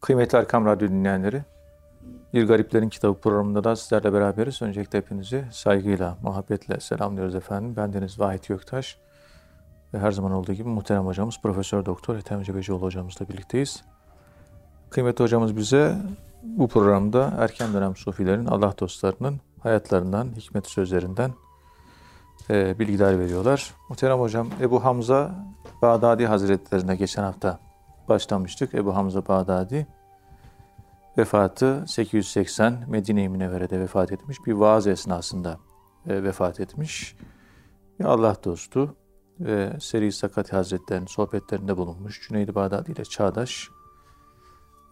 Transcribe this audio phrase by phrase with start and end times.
[0.00, 1.42] Kıymetli Erkam Radyo dinleyenleri,
[2.34, 4.62] Bir Gariplerin Kitabı programında da sizlerle beraberiz.
[4.62, 7.74] Öncelikle hepinizi saygıyla, muhabbetle selamlıyoruz efendim.
[7.76, 8.98] Ben Deniz Vahit Göktaş
[9.94, 13.84] ve her zaman olduğu gibi muhterem hocamız Profesör Doktor Ethem Cebecioğlu hocamızla birlikteyiz.
[14.90, 15.96] Kıymetli hocamız bize
[16.42, 21.30] bu programda erken dönem sufilerin, Allah dostlarının hayatlarından, hikmet sözlerinden
[22.50, 23.74] e, bilgiler veriyorlar.
[23.88, 25.30] Muhterem hocam Ebu Hamza
[25.82, 27.69] Bağdadi Hazretlerine geçen hafta
[28.10, 28.74] başlamıştık.
[28.74, 29.86] Ebu Hamza Bağdadi
[31.18, 34.38] vefatı 880 Medine-i Münevvere'de vefat etmiş.
[34.46, 35.58] Bir vaaz esnasında
[36.08, 37.16] e, vefat etmiş.
[38.00, 38.96] Bir Allah dostu
[39.40, 42.28] ve Seri Sakati Hazretleri'nin sohbetlerinde bulunmuş.
[42.28, 43.68] Cüneydi Bağdadi ile çağdaş.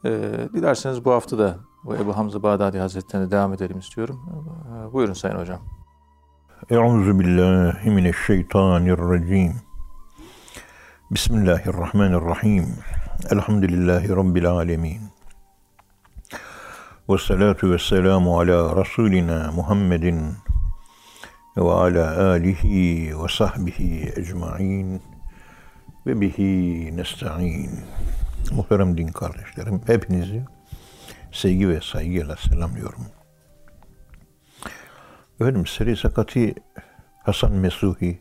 [0.05, 0.11] E,
[0.55, 4.21] dilerseniz bu hafta da bu Ebu Hamza Bağdadi Hazretleri'ne devam edelim istiyorum.
[4.89, 5.61] E, buyurun Sayın Hocam.
[6.71, 9.55] Euzu billahi mineşşeytanirracim.
[11.11, 12.67] Bismillahirrahmanirrahim.
[13.25, 15.01] Elhamdülillahi rabbil alamin.
[17.09, 20.35] Ve salatu ve selamu ala Resulina Muhammedin
[21.57, 25.03] ve ala alihi ve sahbihi ecmain
[26.07, 27.71] ve bihi nesta'in.
[28.53, 30.45] Muhterem din kardeşlerim, hepinizi
[31.33, 33.07] sevgi ve saygıyla selamlıyorum.
[35.41, 36.55] Efendim Seri Sakati
[37.25, 38.21] Hasan Mesuhi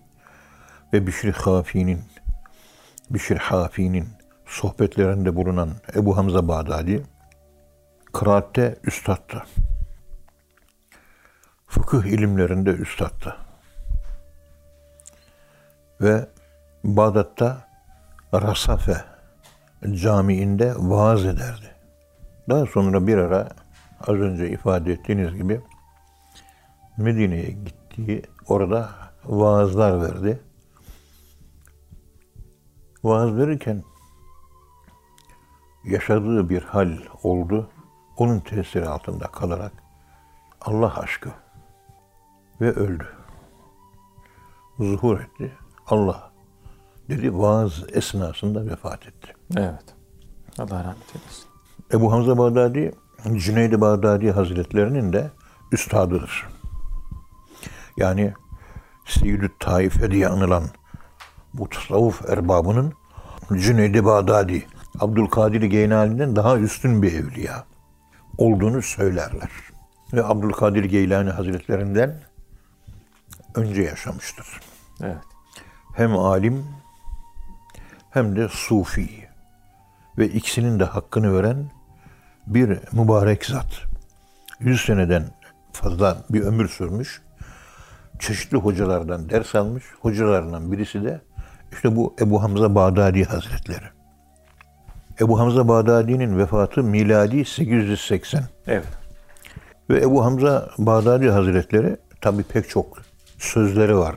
[0.94, 2.02] ve Bişri Hafi'nin
[3.10, 4.17] Bişir Hafi'nin
[4.48, 7.04] sohbetlerinde bulunan Ebu Hamza Bağdadi
[8.14, 9.44] kıraatte üstaddı.
[11.68, 13.36] Fıkıh ilimlerinde üstaddı.
[16.02, 16.28] Ve
[16.84, 17.68] Bağdat'ta
[18.34, 19.04] Rasafe
[19.94, 21.76] camiinde vaaz ederdi.
[22.50, 23.50] Daha sonra bir ara
[24.08, 25.62] az önce ifade ettiğiniz gibi
[26.98, 28.22] Medine'ye gitti.
[28.48, 28.90] Orada
[29.26, 30.40] vaazlar verdi.
[33.04, 33.84] Vaaz verirken
[35.88, 37.70] yaşadığı bir hal oldu.
[38.18, 39.72] Onun tesiri altında kalarak
[40.62, 41.30] Allah aşkı
[42.62, 43.08] ve öldü.
[44.80, 45.52] Zuhur etti.
[45.88, 46.32] Allah
[47.10, 49.34] dedi vaaz esnasında vefat etti.
[49.56, 49.96] Evet.
[50.60, 51.48] Allah rahmet eylesin.
[51.94, 52.96] Ebu Hamza Bağdadi,
[53.36, 55.32] Cüneyd-i Bağdadi Hazretlerinin de
[55.72, 56.48] üstadıdır.
[57.98, 58.34] Yani
[59.06, 60.64] Seyyid-i Taife diye anılan
[61.54, 62.94] bu tasavvuf erbabının
[63.54, 64.68] Cüneyd-i Bağdadi,
[65.00, 67.64] Abdülkadir Geylani'den daha üstün bir evliya
[68.38, 69.50] olduğunu söylerler.
[70.14, 72.16] Ve Abdülkadir Geylani Hazretlerinden
[73.56, 74.48] önce yaşamıştır.
[75.02, 75.18] Evet.
[75.96, 76.66] Hem alim
[78.10, 79.28] hem de sufi
[80.18, 81.72] ve ikisinin de hakkını veren
[82.48, 83.82] bir mübarek zat.
[84.60, 85.24] Yüz seneden
[85.72, 87.22] fazla bir ömür sürmüş.
[88.20, 89.84] Çeşitli hocalardan ders almış.
[90.02, 91.22] Hocalarından birisi de
[91.72, 93.97] işte bu Ebu Hamza Bağdadi Hazretleri.
[95.22, 98.44] Ebu Hamza Bağdadi'nin vefatı miladi 880.
[98.68, 98.86] Evet.
[99.90, 102.98] Ve Ebu Hamza Bağdadi Hazretleri tabi pek çok
[103.38, 104.16] sözleri var.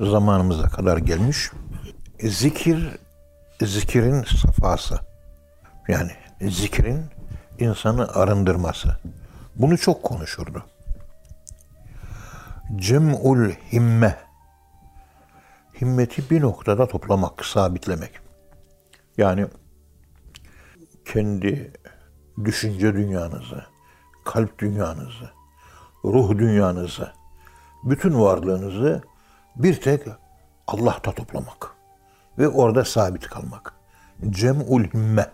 [0.00, 1.50] Zamanımıza kadar gelmiş.
[2.20, 2.88] Zikir,
[3.62, 4.98] zikirin safası.
[5.88, 6.10] Yani
[6.40, 7.04] zikrin
[7.58, 8.88] insanı arındırması.
[9.56, 10.64] Bunu çok konuşurdu.
[12.76, 14.16] Cem'ul himme.
[15.80, 18.12] Himmeti bir noktada toplamak, sabitlemek.
[19.18, 19.46] Yani
[21.04, 21.72] kendi
[22.44, 23.64] düşünce dünyanızı,
[24.24, 25.30] kalp dünyanızı,
[26.04, 27.12] ruh dünyanızı,
[27.84, 29.02] bütün varlığınızı
[29.56, 30.06] bir tek
[30.66, 31.74] Allah'ta toplamak
[32.38, 33.74] ve orada sabit kalmak.
[34.30, 35.32] Cem'ul himme.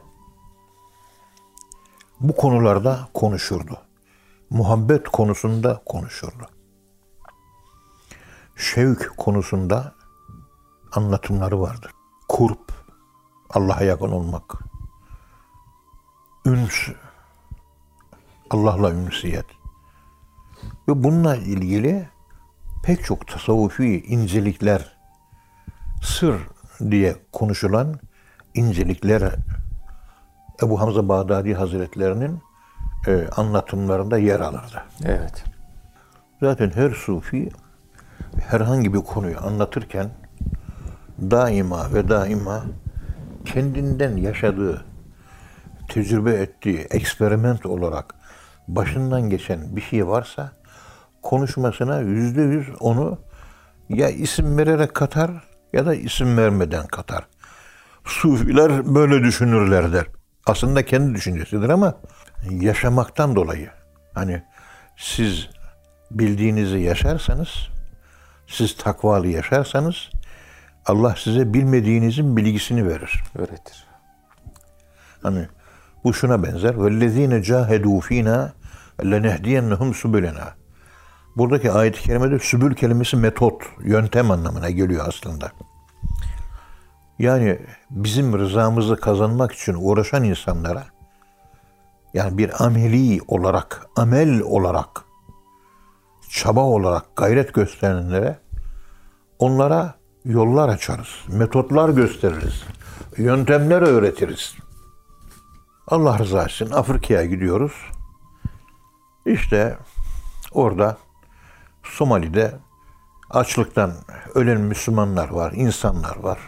[2.20, 3.78] Bu konularda konuşurdu.
[4.50, 6.46] Muhabbet konusunda konuşurdu.
[8.56, 9.94] Şevk konusunda
[10.92, 11.90] anlatımları vardır.
[12.28, 12.72] Kurp,
[13.50, 14.54] Allah'a yakın olmak.
[16.48, 16.88] Üns,
[18.50, 19.44] Allah'la ünsiyet.
[20.88, 22.09] Ve bununla ilgili
[22.84, 24.97] pek çok tasavvufi incelikler,
[26.03, 26.37] sır
[26.91, 27.94] diye konuşulan
[28.54, 29.34] incelikler
[30.62, 32.40] Ebu Hamza Bağdadi Hazretlerinin
[33.06, 34.82] e, anlatımlarında yer alırdı.
[35.05, 35.44] Evet.
[36.40, 37.49] Zaten her sufi
[38.40, 40.11] herhangi bir konuyu anlatırken
[41.20, 42.62] daima ve daima
[43.44, 44.84] kendinden yaşadığı,
[45.88, 48.14] tecrübe ettiği, eksperiment olarak
[48.69, 50.52] başından geçen bir şey varsa
[51.23, 53.19] konuşmasına yüzde yüz onu
[53.88, 55.31] ya isim vererek katar
[55.73, 57.26] ya da isim vermeden katar.
[58.05, 60.06] Sufiler böyle düşünürler der.
[60.46, 61.94] Aslında kendi düşüncesidir ama
[62.50, 63.70] yaşamaktan dolayı
[64.14, 64.43] hani
[64.96, 65.49] siz
[66.11, 67.49] bildiğinizi yaşarsanız,
[68.46, 70.11] siz takvalı yaşarsanız
[70.87, 73.23] Allah size bilmediğinizin bilgisini verir.
[73.34, 73.87] Öğretir.
[75.23, 75.49] Hani
[76.03, 76.74] Bu şuna benzer.
[76.74, 78.50] وَالَّذ۪ينَ جَاهَدُوا ف۪ينَا
[79.01, 80.47] لَنَهْدِيَنَّهُمْ سُبُلَنَا
[81.38, 85.51] Buradaki ayet-i kerimede sübül kelimesi metot, yöntem anlamına geliyor aslında.
[87.19, 87.59] Yani
[87.89, 90.83] bizim rızamızı kazanmak için uğraşan insanlara
[92.13, 95.06] yani bir ameli olarak, amel olarak,
[96.30, 98.39] çaba olarak gayret gösterenlere
[99.39, 99.94] onlara
[100.25, 102.63] yollar açarız, metotlar gösteririz,
[103.18, 104.56] yöntemler öğretiriz.
[105.90, 107.73] Allah rızası için Afrika'ya gidiyoruz.
[109.26, 109.79] İşte
[110.52, 110.96] orada
[111.82, 112.55] Somali'de
[113.31, 113.93] açlıktan
[114.35, 116.38] ölen Müslümanlar var, insanlar var.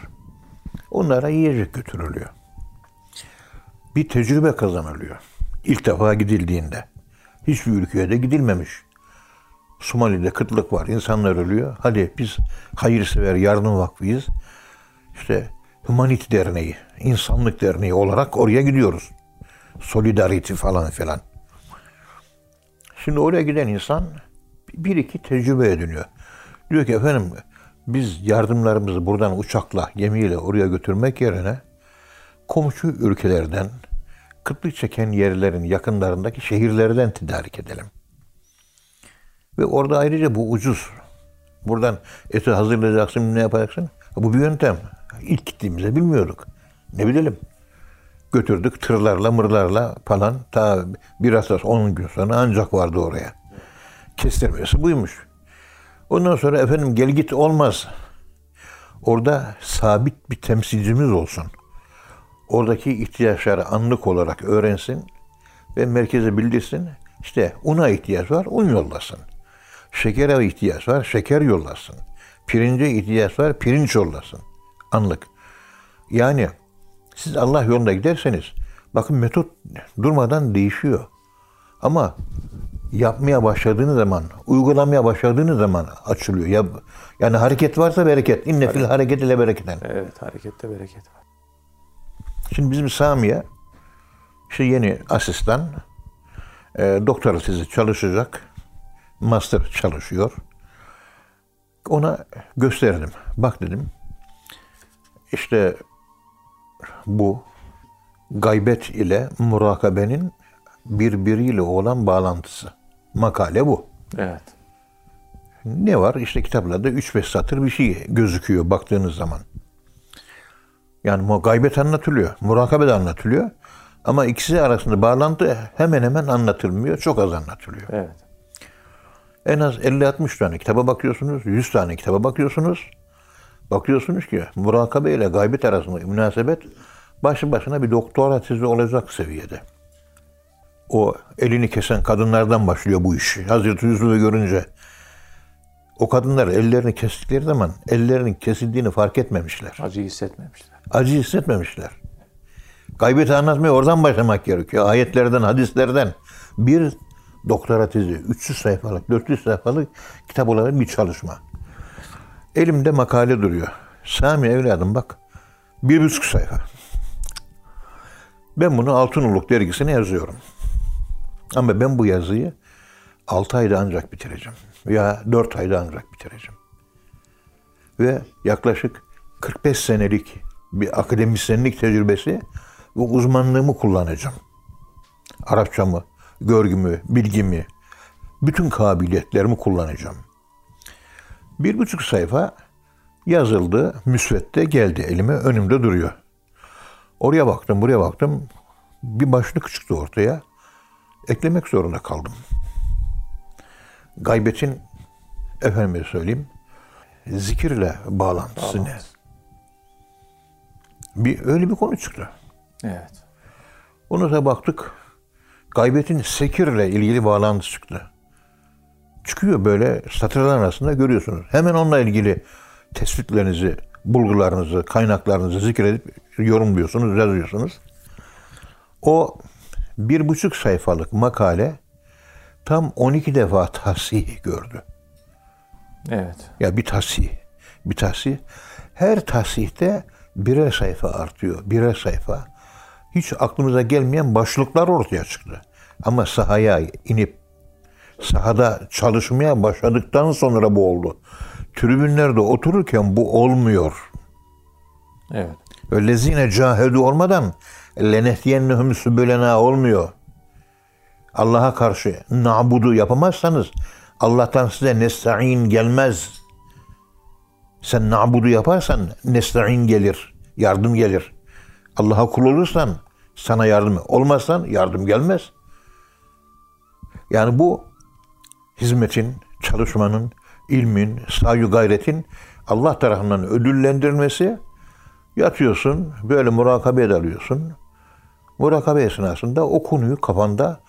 [0.91, 2.29] Onlara yiyecek götürülüyor.
[3.95, 5.17] Bir tecrübe kazanılıyor.
[5.63, 6.85] İlk defa gidildiğinde.
[7.47, 8.69] Hiçbir ülkeye de gidilmemiş.
[9.79, 11.77] Somali'de kıtlık var, insanlar ölüyor.
[11.79, 12.37] Hadi biz
[12.75, 14.27] hayırsever yardım vakfıyız.
[15.15, 15.49] İşte
[15.85, 19.11] Humanity Derneği, İnsanlık Derneği olarak oraya gidiyoruz.
[19.79, 21.19] Solidarity falan filan.
[23.05, 24.03] Şimdi oraya giden insan
[24.73, 26.05] bir iki tecrübe ediniyor.
[26.69, 27.31] Diyor ki efendim
[27.87, 31.59] biz yardımlarımızı buradan uçakla, gemiyle oraya götürmek yerine
[32.47, 33.69] komşu ülkelerden,
[34.43, 37.85] kıtlık çeken yerlerin yakınlarındaki şehirlerden tedarik edelim.
[39.57, 40.89] Ve orada ayrıca bu ucuz.
[41.67, 41.97] Buradan
[42.31, 43.89] eti hazırlayacaksın, ne yapacaksın?
[44.15, 44.77] Bu bir yöntem.
[45.21, 46.47] İlk gittiğimizde bilmiyorduk.
[46.93, 47.37] Ne bilelim.
[48.31, 50.35] Götürdük tırlarla, mırlarla falan.
[50.51, 50.85] Ta
[51.19, 53.33] bir hafta, 10 gün sonra ancak vardı oraya.
[54.17, 55.27] Kestirmesi buymuş.
[56.09, 57.87] Ondan sonra efendim gel git olmaz.
[59.01, 61.43] Orada sabit bir temsilcimiz olsun.
[62.47, 65.05] Oradaki ihtiyaçları anlık olarak öğrensin
[65.77, 66.89] ve merkeze bildirsin.
[67.21, 69.19] İşte una ihtiyaç var, un yollasın.
[69.91, 71.95] Şekere ihtiyaç var, şeker yollasın.
[72.47, 74.39] Pirince ihtiyaç var, pirinç yollasın.
[74.91, 75.27] Anlık.
[76.09, 76.49] Yani
[77.15, 78.43] siz Allah yolunda giderseniz
[78.93, 79.47] bakın metot
[80.01, 81.07] durmadan değişiyor.
[81.81, 82.15] Ama
[82.91, 86.47] yapmaya başladığınız zaman, uygulamaya başladığınız zaman açılıyor.
[86.47, 86.63] Ya,
[87.19, 88.47] yani hareket varsa bereket.
[88.47, 89.77] İnne fil hareket ile bereketen.
[89.81, 91.23] Evet, harekette bereket var.
[92.55, 93.43] Şimdi bizim Samiye
[94.49, 95.69] işte yeni asistan
[96.75, 98.41] e, doktora tezi çalışacak.
[99.19, 100.31] Master çalışıyor.
[101.89, 102.25] Ona
[102.57, 103.11] gösterdim.
[103.37, 103.89] Bak dedim.
[105.31, 105.75] İşte
[107.05, 107.43] bu
[108.31, 110.31] gaybet ile murakabenin
[110.85, 112.73] birbiriyle olan bağlantısı.
[113.13, 113.85] Makale bu.
[114.17, 114.41] Evet.
[115.65, 116.15] Ne var?
[116.15, 119.39] İşte kitaplarda 3-5 satır bir şey gözüküyor baktığınız zaman.
[121.03, 123.49] Yani gaybet anlatılıyor, murakabe de anlatılıyor.
[124.05, 127.87] Ama ikisi arasında bağlantı hemen hemen anlatılmıyor, çok az anlatılıyor.
[127.91, 128.15] Evet.
[129.45, 132.89] En az 50-60 tane kitaba bakıyorsunuz, 100 tane kitaba bakıyorsunuz.
[133.71, 136.61] Bakıyorsunuz ki murakabe ile gaybet arasında münasebet
[137.23, 139.61] başlı başına bir doktora tezi olacak seviyede.
[140.89, 143.37] O elini kesen kadınlardan başlıyor bu iş.
[143.47, 144.65] Hazreti Yusuf'u görünce
[145.99, 149.77] o kadınlar ellerini kestikleri zaman ellerinin kesildiğini fark etmemişler.
[149.81, 150.79] Acıyı hissetmemişler.
[150.91, 151.89] Acı hissetmemişler.
[152.99, 154.89] Gaybeti anlatmaya oradan başlamak gerekiyor.
[154.89, 156.13] Ayetlerden, hadislerden.
[156.57, 156.93] Bir
[157.49, 159.89] doktora tezi, 300 sayfalık, 400 sayfalık
[160.27, 161.50] kitap olarak bir çalışma.
[162.55, 163.67] Elimde makale duruyor.
[164.03, 165.17] Sami evladım bak.
[165.83, 166.61] Bir buçuk sayfa.
[168.57, 170.35] Ben bunu Altınoluk dergisine yazıyorum.
[171.55, 172.53] Ama ben bu yazıyı
[173.27, 174.57] 6 ayda ancak bitireceğim.
[174.85, 176.59] Veya 4 ayda ancak bitireceğim.
[177.99, 179.03] Ve yaklaşık
[179.41, 180.41] 45 senelik
[180.73, 182.41] bir akademisyenlik tecrübesi
[182.97, 184.35] ve uzmanlığımı kullanacağım.
[185.43, 186.03] Arapçamı,
[186.41, 187.67] görgümü, bilgimi,
[188.41, 190.17] bütün kabiliyetlerimi kullanacağım.
[191.63, 192.55] Bir buçuk sayfa
[193.25, 196.13] yazıldı, müsvedde geldi elime, önümde duruyor.
[197.19, 198.49] Oraya baktım, buraya baktım.
[199.03, 200.41] Bir başlık çıktı ortaya.
[201.27, 202.33] Eklemek zorunda kaldım.
[204.17, 204.81] Gaybetin,
[205.61, 206.47] efendime söyleyeyim,
[207.27, 208.97] zikirle bağlantısı ne?
[211.15, 212.29] Bir, öyle bir konu çıktı.
[212.83, 213.23] Evet.
[214.09, 214.91] Ona da baktık.
[215.75, 218.11] Gaybetin sekirle ilgili bağlantısı çıktı.
[219.23, 221.45] Çıkıyor böyle satırlar arasında görüyorsunuz.
[221.49, 222.43] Hemen onunla ilgili
[222.93, 227.79] tespitlerinizi, bulgularınızı, kaynaklarınızı zikredip yorumluyorsunuz, yazıyorsunuz.
[229.01, 229.37] O
[229.97, 231.79] bir buçuk sayfalık makale
[232.65, 234.83] tam 12 defa tahsih gördü.
[236.09, 236.37] Evet.
[236.59, 237.29] Ya bir tahsih,
[237.85, 238.37] bir tahsih.
[238.93, 240.03] Her tahsihte
[240.35, 242.47] birer sayfa artıyor, birer sayfa.
[243.15, 245.61] Hiç aklımıza gelmeyen başlıklar ortaya çıktı.
[246.03, 247.40] Ama sahaya inip
[248.21, 251.17] sahada çalışmaya başladıktan sonra bu oldu.
[251.75, 254.11] Tribünlerde otururken bu olmuyor.
[255.33, 255.55] Evet.
[255.91, 257.53] Öylezine cahedu olmadan
[257.99, 260.09] Lenehdiyennehum sübülena olmuyor.
[261.33, 263.71] Allah'a karşı nabudu yapamazsanız
[264.19, 266.29] Allah'tan size nesta'in gelmez.
[267.81, 270.33] Sen nabudu yaparsan nesta'in gelir.
[270.57, 271.33] Yardım gelir.
[271.97, 272.89] Allah'a kul olursan
[273.35, 275.51] sana yardım olmazsan yardım gelmez.
[277.31, 277.90] Yani bu
[278.81, 280.31] hizmetin, çalışmanın,
[280.69, 282.25] ilmin, saygı gayretin
[282.67, 284.59] Allah tarafından ödüllendirilmesi
[285.35, 287.73] yatıyorsun, böyle murakabe alıyorsun.
[288.57, 290.79] Murakabe esnasında o konuyu kafanda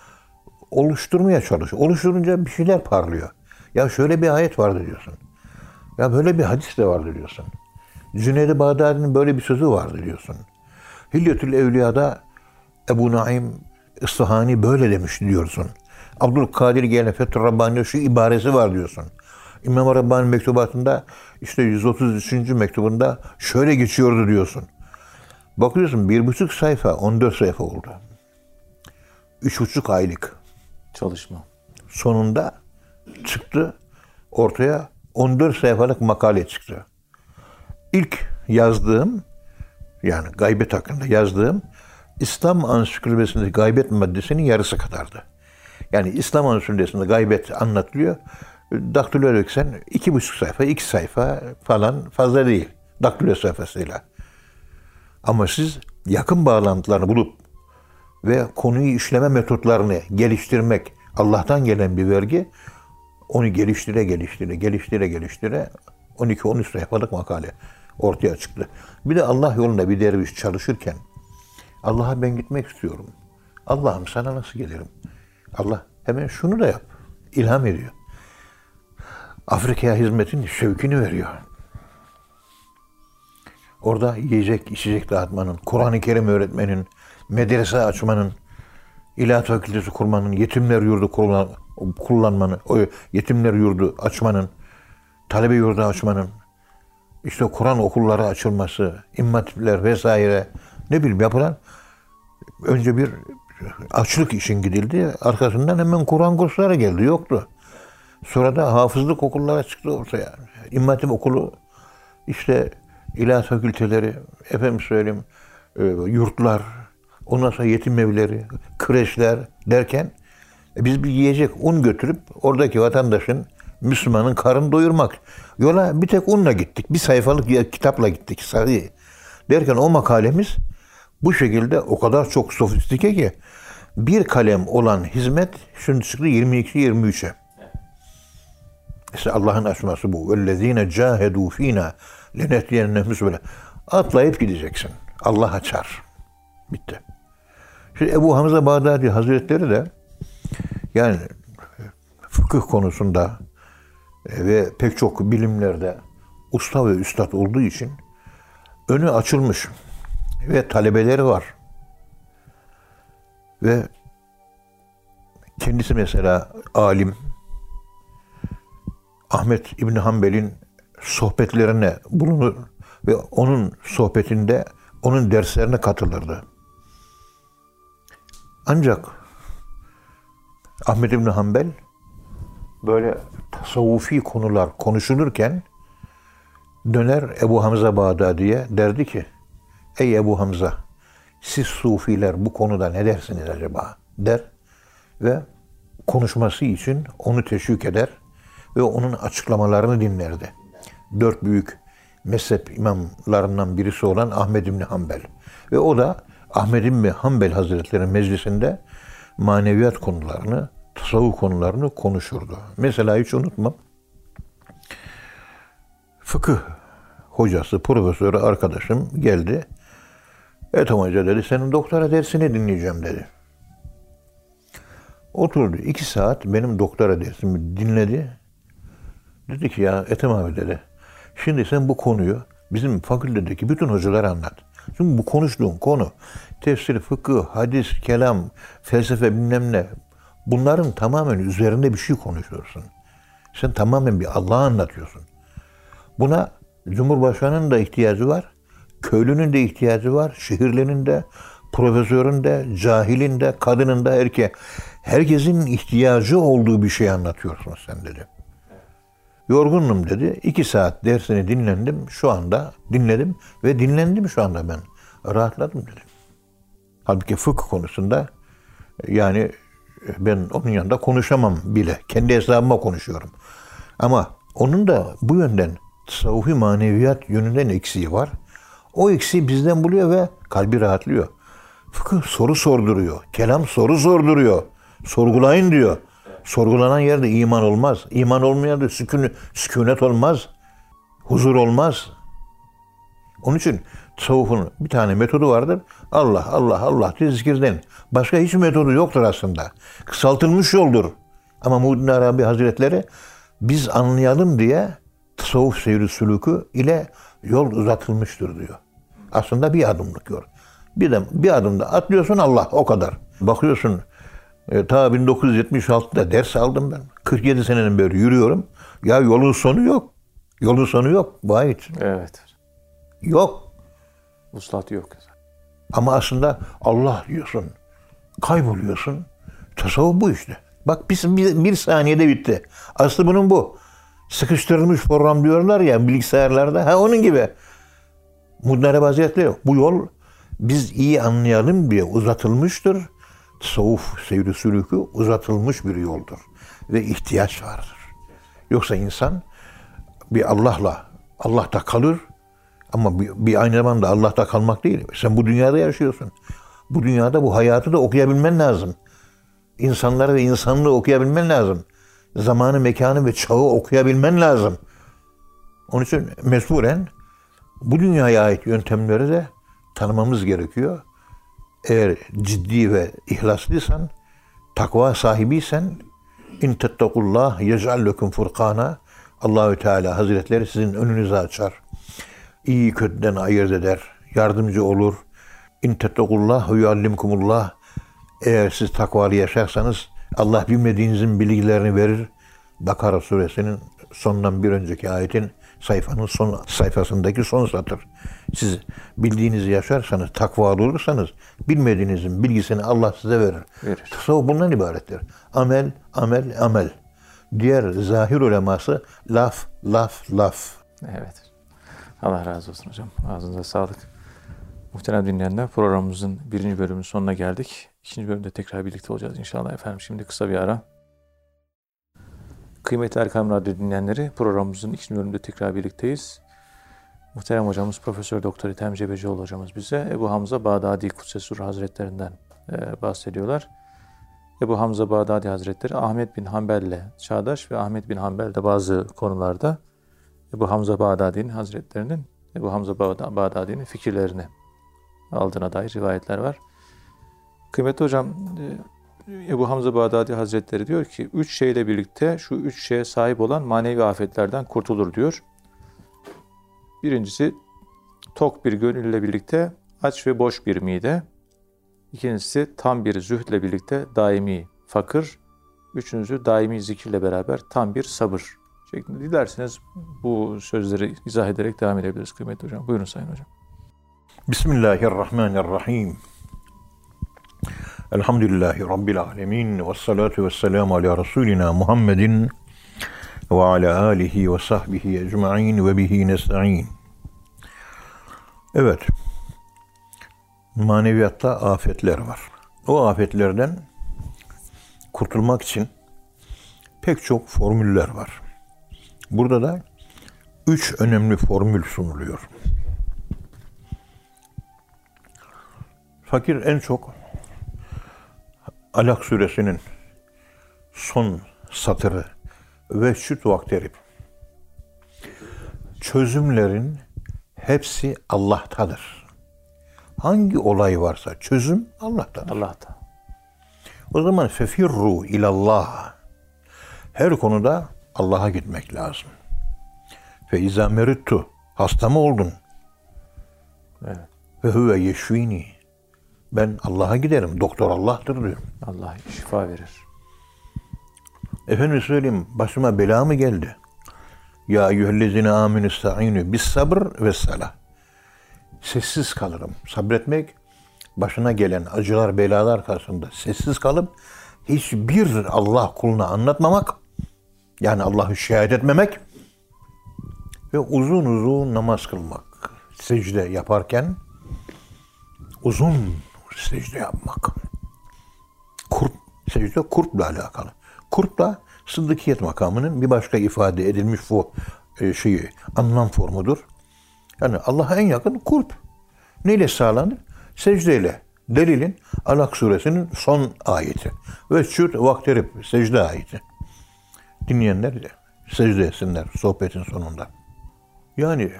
[0.71, 1.75] oluşturmaya çalış.
[1.75, 3.31] Oluşturunca bir şeyler parlıyor.
[3.75, 5.15] Ya şöyle bir ayet vardı diyorsun.
[5.99, 7.45] Ya böyle bir hadis de vardı diyorsun.
[8.17, 10.37] Cüneyd-i Bağdadi'nin böyle bir sözü vardı diyorsun.
[11.15, 12.21] Hilyetül Evliya'da
[12.91, 13.55] Ebu Naim
[14.01, 15.67] İstihani böyle demiş diyorsun.
[16.23, 19.05] Abdülkadir Gene Fethü Rabbani'de şu ibaresi var diyorsun.
[19.64, 21.05] İmam Rabbani mektubatında
[21.41, 22.33] işte 133.
[22.33, 24.64] mektubunda şöyle geçiyordu diyorsun.
[25.57, 27.93] Bakıyorsun bir buçuk sayfa 14 sayfa oldu.
[29.43, 30.37] Üç buçuk aylık.
[30.95, 31.45] Çalışma.
[31.88, 32.55] Sonunda
[33.25, 33.76] çıktı
[34.31, 36.87] ortaya 14 sayfalık makale çıktı.
[37.93, 39.23] İlk yazdığım
[40.02, 41.62] yani gaybet hakkında yazdığım
[42.21, 45.32] İslam ansiklopedisindeki gaybet maddesinin yarısı kadardı.
[45.93, 48.17] Yani İslam ansiklopedisinde gaybet anlatılıyor.
[48.73, 52.69] Daktilo döksen iki buçuk sayfa, iki sayfa falan fazla değil.
[53.03, 54.03] Daktilo sayfasıyla.
[55.25, 57.33] Ama siz yakın bağlantılarını bulup
[58.25, 62.49] ve konuyu işleme metotlarını geliştirmek Allah'tan gelen bir vergi
[63.29, 65.71] onu geliştire geliştire geliştire geliştire
[66.19, 67.53] 12-13 sayfalık makale
[67.99, 68.69] ortaya çıktı.
[69.05, 70.97] Bir de Allah yolunda bir derviş çalışırken
[71.83, 73.07] Allah'a ben gitmek istiyorum.
[73.67, 74.89] Allah'ım sana nasıl gelirim?
[75.59, 76.82] Allah hemen şunu da yap.
[77.32, 77.90] İlham ediyor.
[79.47, 81.28] Afrika'ya hizmetin şevkini veriyor.
[83.82, 86.87] Orada yiyecek, içecek dağıtmanın, Kur'an-ı Kerim öğretmenin,
[87.28, 88.32] medrese açmanın,
[89.16, 91.49] ilahiyat fakültesi kurmanın, yetimler yurdu kullan,
[91.99, 92.78] kullanmanın, o
[93.12, 94.50] yetimler yurdu açmanın,
[95.28, 96.30] talebe yurdu açmanın,
[97.25, 100.49] işte Kur'an okulları açılması, immatipler vesaire
[100.90, 101.56] ne bileyim yapılan
[102.66, 103.11] önce bir
[103.90, 105.14] açlık için gidildi.
[105.21, 107.02] Arkasından hemen Kur'an kursları geldi.
[107.02, 107.49] Yoktu.
[108.26, 110.35] Sonra da hafızlık okullara çıktı ortaya.
[110.71, 111.52] İmmatip okulu
[112.26, 112.71] işte
[113.16, 114.14] ilahiyat fakülteleri,
[114.50, 115.25] efendim söyleyeyim
[115.78, 116.62] e, yurtlar,
[117.26, 118.47] ondan sonra yetim evleri,
[118.78, 120.11] kreşler derken
[120.76, 123.47] e, biz bir yiyecek un götürüp oradaki vatandaşın,
[123.81, 125.19] Müslümanın karın doyurmak.
[125.59, 126.87] Yola bir tek unla gittik.
[126.90, 128.42] Bir sayfalık kitapla gittik.
[128.42, 128.81] Sarı.
[129.50, 130.57] Derken o makalemiz
[131.22, 133.32] bu şekilde o kadar çok sofistike ki
[133.98, 135.50] bir kalem olan hizmet
[135.86, 137.36] şimdi çıktı 22-23'e.
[139.13, 140.34] İşte Allah'ın açması bu.
[140.34, 141.92] وَالَّذ۪ينَ جَاهَدُوا ف۪ينَا
[142.36, 143.39] لَنَهْدِيَنَّهُمْ böyle.
[143.88, 144.92] Atlayıp gideceksin.
[145.22, 146.04] Allah açar.
[146.72, 147.00] Bitti.
[147.98, 149.92] Şimdi Ebu Hamza Bağdadi Hazretleri de
[150.96, 151.18] yani
[152.30, 153.39] fıkıh konusunda
[154.30, 155.98] e, ve pek çok bilimlerde
[156.51, 157.92] usta ve üstad olduğu için
[158.89, 159.68] önü açılmış
[160.49, 161.55] ve talebeleri var.
[163.63, 163.89] Ve
[165.61, 167.17] kendisi mesela alim,
[169.31, 170.55] Ahmet İbni Hanbel'in
[171.01, 172.57] sohbetlerine bulunur
[173.07, 174.65] ve onun sohbetinde
[175.03, 176.45] onun derslerine katılırdı.
[178.67, 179.09] Ancak
[180.87, 181.67] Ahmet İbni Hanbel
[182.83, 183.19] böyle
[183.53, 185.63] tasavvufi konular konuşulurken
[186.93, 189.27] döner Ebu Hamza Bağdadi'ye derdi ki
[189.99, 190.75] Ey Ebu Hamza
[191.41, 194.41] siz sufiler bu konuda ne dersiniz acaba der
[195.21, 195.41] ve
[196.07, 198.09] konuşması için onu teşvik eder
[198.77, 200.53] ve onun açıklamalarını dinlerdi.
[201.21, 201.79] Dört büyük
[202.25, 205.21] mezhep imamlarından birisi olan Ahmed İbni Hanbel.
[205.73, 206.17] Ve o da
[206.51, 208.81] Ahmed İbni Hanbel Hazretleri meclisinde
[209.39, 212.59] maneviyat konularını, tasavvuf konularını konuşurdu.
[212.77, 213.75] Mesela hiç unutmam.
[216.21, 216.59] Fıkıh
[217.31, 219.67] hocası, profesörü arkadaşım geldi.
[220.75, 223.26] Ethem Hoca dedi, senin doktora dersini dinleyeceğim dedi.
[225.35, 225.76] Oturdu.
[225.76, 228.38] iki saat benim doktora dersimi dinledi.
[229.49, 230.81] Dedi ki ya Ethem abi dedi.
[231.45, 234.55] Şimdi sen bu konuyu bizim fakültedeki bütün hocalara anlat.
[234.97, 236.12] Çünkü bu konuştuğun konu
[236.61, 238.50] tefsir, fıkıh, hadis, kelam,
[238.83, 239.87] felsefe bilmem ne
[240.47, 242.83] bunların tamamen üzerinde bir şey konuşuyorsun.
[243.55, 245.23] Sen tamamen bir Allah'ı anlatıyorsun.
[246.19, 246.50] Buna
[246.88, 248.51] Cumhurbaşkanı'nın da ihtiyacı var.
[249.02, 250.37] Köylünün de ihtiyacı var.
[250.38, 251.25] Şehirlinin de,
[251.73, 254.52] profesörün de, cahilin de, kadının da, erkeğe.
[255.02, 258.26] Herkesin ihtiyacı olduğu bir şey anlatıyorsun sen dedi.
[259.49, 260.40] Yorgunum dedi.
[260.42, 262.06] İki saat dersini dinlendim.
[262.11, 264.78] Şu anda dinledim ve dinlendim şu anda ben.
[265.35, 266.00] Rahatladım dedi.
[267.04, 268.28] Halbuki fıkıh konusunda
[269.09, 269.52] yani
[270.18, 272.00] ben onun yanında konuşamam bile.
[272.09, 273.30] Kendi hesabıma konuşuyorum.
[273.99, 275.71] Ama onun da bu yönden
[276.06, 278.30] tasavvufi maneviyat yönünden eksiği var.
[278.93, 281.29] O eksiği bizden buluyor ve kalbi rahatlıyor.
[281.93, 283.21] Fıkıh soru sorduruyor.
[283.33, 284.63] Kelam soru sorduruyor.
[285.05, 285.97] Sorgulayın diyor.
[286.45, 288.05] Sorgulanan yerde iman olmaz.
[288.11, 290.49] İman olmayan da sükun, sükunet olmaz.
[291.23, 292.11] Huzur olmaz.
[293.43, 293.81] Onun için
[294.17, 295.81] tasavvufun bir tane metodu vardır.
[296.13, 297.83] Allah, Allah, Allah diye zikirden.
[298.13, 299.73] Başka hiç metodu yoktur aslında.
[300.05, 301.05] Kısaltılmış yoldur.
[301.63, 303.05] Ama Muhyiddin Arabi Hazretleri
[303.61, 304.89] biz anlayalım diye
[305.37, 307.07] tasavvuf seyri sülükü ile
[307.43, 308.79] yol uzatılmıştır diyor.
[309.33, 310.43] Aslında bir adımlık yol.
[310.97, 313.19] Bir, de, bir adımda atlıyorsun Allah o kadar.
[313.41, 314.03] Bakıyorsun
[314.69, 317.01] e, ta 1976'da ders aldım ben.
[317.25, 318.67] 47 senenin beri yürüyorum.
[319.05, 320.15] Ya yolun sonu yok.
[320.61, 321.39] Yolun sonu yok.
[321.45, 321.89] Vahit.
[322.01, 322.43] Evet.
[323.23, 323.73] Yok.
[324.53, 325.09] Vuslat yok.
[325.93, 327.65] Ama aslında Allah diyorsun.
[328.43, 329.27] Kayboluyorsun.
[329.77, 330.57] Tasavvuf bu işte.
[330.87, 332.63] Bak bir, bir, bir saniyede bitti.
[332.95, 333.79] Aslı bunun bu.
[334.33, 336.87] Sıkıştırılmış program diyorlar ya bilgisayarlarda.
[336.87, 337.49] Ha onun gibi.
[338.62, 340.07] Mudarebe Hazretleri bu yol
[340.61, 342.97] biz iyi anlayalım diye uzatılmıştır.
[343.61, 346.39] Tasavvuf seyri sülükü uzatılmış bir yoldur.
[346.91, 347.97] Ve ihtiyaç vardır.
[348.71, 349.43] Yoksa insan
[350.31, 351.07] bir Allah'la
[351.39, 352.19] Allah'ta kalır
[352.93, 355.05] ama bir, bir aynı zamanda Allah'ta kalmak değil.
[355.15, 356.33] Sen bu dünyada yaşıyorsun.
[356.91, 358.95] Bu dünyada bu hayatı da okuyabilmen lazım.
[359.79, 361.85] İnsanları ve insanlığı okuyabilmen lazım.
[362.37, 364.79] Zamanı, mekanı ve çağı okuyabilmen lazım.
[365.89, 367.09] Onun için mecburen
[367.81, 369.49] bu dünyaya ait yöntemleri de
[369.95, 371.03] tanımamız gerekiyor.
[371.89, 374.11] Eğer ciddi ve ihlaslıysan,
[374.77, 375.99] takva sahibiysen,
[376.61, 378.99] in tettakullah yec'al lekum furkana
[379.41, 381.73] Allahü Teala Hazretleri sizin önünüzü açar.
[382.65, 384.01] İyi kötüden ayırt eder.
[384.35, 385.15] Yardımcı olur.
[385.83, 387.71] İn tettakullah ve yuallimkumullah
[388.45, 392.29] eğer siz takvalı yaşarsanız Allah bilmediğinizin bilgilerini verir.
[392.80, 393.78] Bakara suresinin
[394.13, 398.00] sondan bir önceki ayetin sayfanın son sayfasındaki son satır.
[398.54, 398.78] Siz
[399.19, 401.28] bildiğinizi yaşarsanız, takvalı olursanız
[401.69, 403.63] bilmediğinizin bilgisini Allah size verir.
[403.85, 404.04] Verir.
[404.11, 405.21] Tasavvuf bundan ibarettir.
[405.54, 406.91] Amel, amel, amel.
[407.59, 410.75] Diğer zahir uleması laf, laf, laf.
[411.02, 411.43] Evet.
[412.23, 413.09] Allah razı olsun hocam.
[413.28, 413.97] Ağzınıza sağlık.
[414.93, 417.92] Muhterem dinleyenler programımızın birinci bölümünün sonuna geldik.
[418.04, 420.00] İkinci bölümde tekrar birlikte olacağız inşallah efendim.
[420.00, 420.82] Şimdi kısa bir ara.
[422.82, 426.41] Kıymetli Erkam Radyo dinleyenleri programımızın ikinci bölümünde tekrar birlikteyiz.
[427.34, 432.32] Muhterem hocamız Profesör Doktor İthem Cebecioğlu hocamız bize Ebu Hamza Bağdadi Kudsesur Hazretlerinden
[432.73, 433.69] e, bahsediyorlar.
[434.62, 439.78] Ebu Hamza Bağdadi Hazretleri Ahmet bin Hanbel'le çağdaş ve Ahmet bin Hanbel de bazı konularda
[440.54, 442.25] Ebu Hamza Bağdadi'nin Hazretlerinin
[442.56, 444.47] Ebu Hamza Bağdadi'nin fikirlerini
[445.32, 446.58] aldığına dair rivayetler var.
[447.73, 448.26] Kıymetli hocam
[449.49, 454.04] Ebu Hamza Bağdadi Hazretleri diyor ki üç şeyle birlikte şu üç şeye sahip olan manevi
[454.04, 455.45] afetlerden kurtulur diyor.
[457.02, 457.54] Birincisi
[458.35, 461.23] tok bir gönülle birlikte aç ve boş bir mide.
[462.13, 465.39] İkincisi tam bir zühdle birlikte daimi fakir.
[465.95, 468.56] Üçüncüsü daimi zikirle beraber tam bir sabır
[468.91, 469.21] şeklinde.
[469.21, 469.78] Dilerseniz
[470.23, 472.89] bu sözleri izah ederek devam edebiliriz kıymetli hocam.
[472.89, 473.47] Buyurun Sayın Hocam.
[474.49, 476.17] Bismillahirrahmanirrahim.
[478.13, 479.89] Elhamdülillahi Rabbil alemin.
[479.89, 482.49] Ve salatu ve selamu ala Resulina Muhammedin
[483.51, 486.87] ve ala alihi ve sahbihi ecma'in ve bihi nesta'in.
[488.75, 489.07] Evet.
[490.77, 492.41] Maneviyatta afetler var.
[492.87, 493.79] O afetlerden
[495.13, 495.89] kurtulmak için
[497.03, 498.43] pek çok formüller var.
[499.31, 499.83] Burada da
[500.67, 502.49] üç önemli formül sunuluyor.
[506.25, 507.22] Fakir en çok
[508.95, 509.81] Alak suresinin
[510.93, 512.25] son satırı
[512.91, 513.93] ve şüt vakterip
[516.00, 516.99] çözümlerin
[517.55, 519.26] hepsi Allah'tadır.
[520.19, 522.57] Hangi olay varsa çözüm Allah'tadır.
[522.57, 522.99] Allah'ta.
[524.15, 526.15] O zaman fefirru ilallah.
[527.13, 529.28] Her konuda Allah'a gitmek lazım.
[530.50, 531.49] Fe izâ merittu.
[531.75, 532.52] Hasta mı oldun?
[534.07, 534.19] Evet.
[534.65, 535.72] Ve huve yeşvini.
[536.52, 537.60] Ben Allah'a giderim.
[537.60, 538.56] Doktor Allah'tır diyor.
[538.86, 539.91] Allah şifa verir.
[541.69, 543.76] Efendim söyleyeyim başıma bela mı geldi?
[544.69, 547.75] Ya eyyühellezine aminu sta'inu bis sabır ve salah.
[548.80, 549.71] Sessiz kalırım.
[549.88, 550.54] Sabretmek
[551.17, 554.08] başına gelen acılar belalar karşısında sessiz kalıp
[554.69, 556.95] hiçbir Allah kuluna anlatmamak
[557.80, 559.19] yani Allah'ı şehit etmemek
[560.75, 562.71] ve uzun uzun namaz kılmak.
[562.95, 564.17] Secde yaparken
[565.62, 566.17] uzun
[566.56, 567.49] secde yapmak.
[568.91, 569.12] Kurp,
[569.52, 570.73] secde kurpla alakalı.
[571.10, 574.52] Kurpla sıddıkiyet makamının bir başka ifade edilmiş bu
[575.00, 576.67] e, şeyi, anlam formudur.
[577.41, 578.75] Yani Allah'a en yakın kurp.
[579.45, 580.19] Neyle sağlanır?
[580.56, 581.23] Secdeyle.
[581.49, 584.12] Delilin Alak suresinin son ayeti.
[584.50, 586.41] Ve şut vakterip secde ayeti.
[587.49, 588.08] Dinleyenler de
[588.52, 590.30] secde etsinler sohbetin sonunda.
[591.17, 591.52] Yani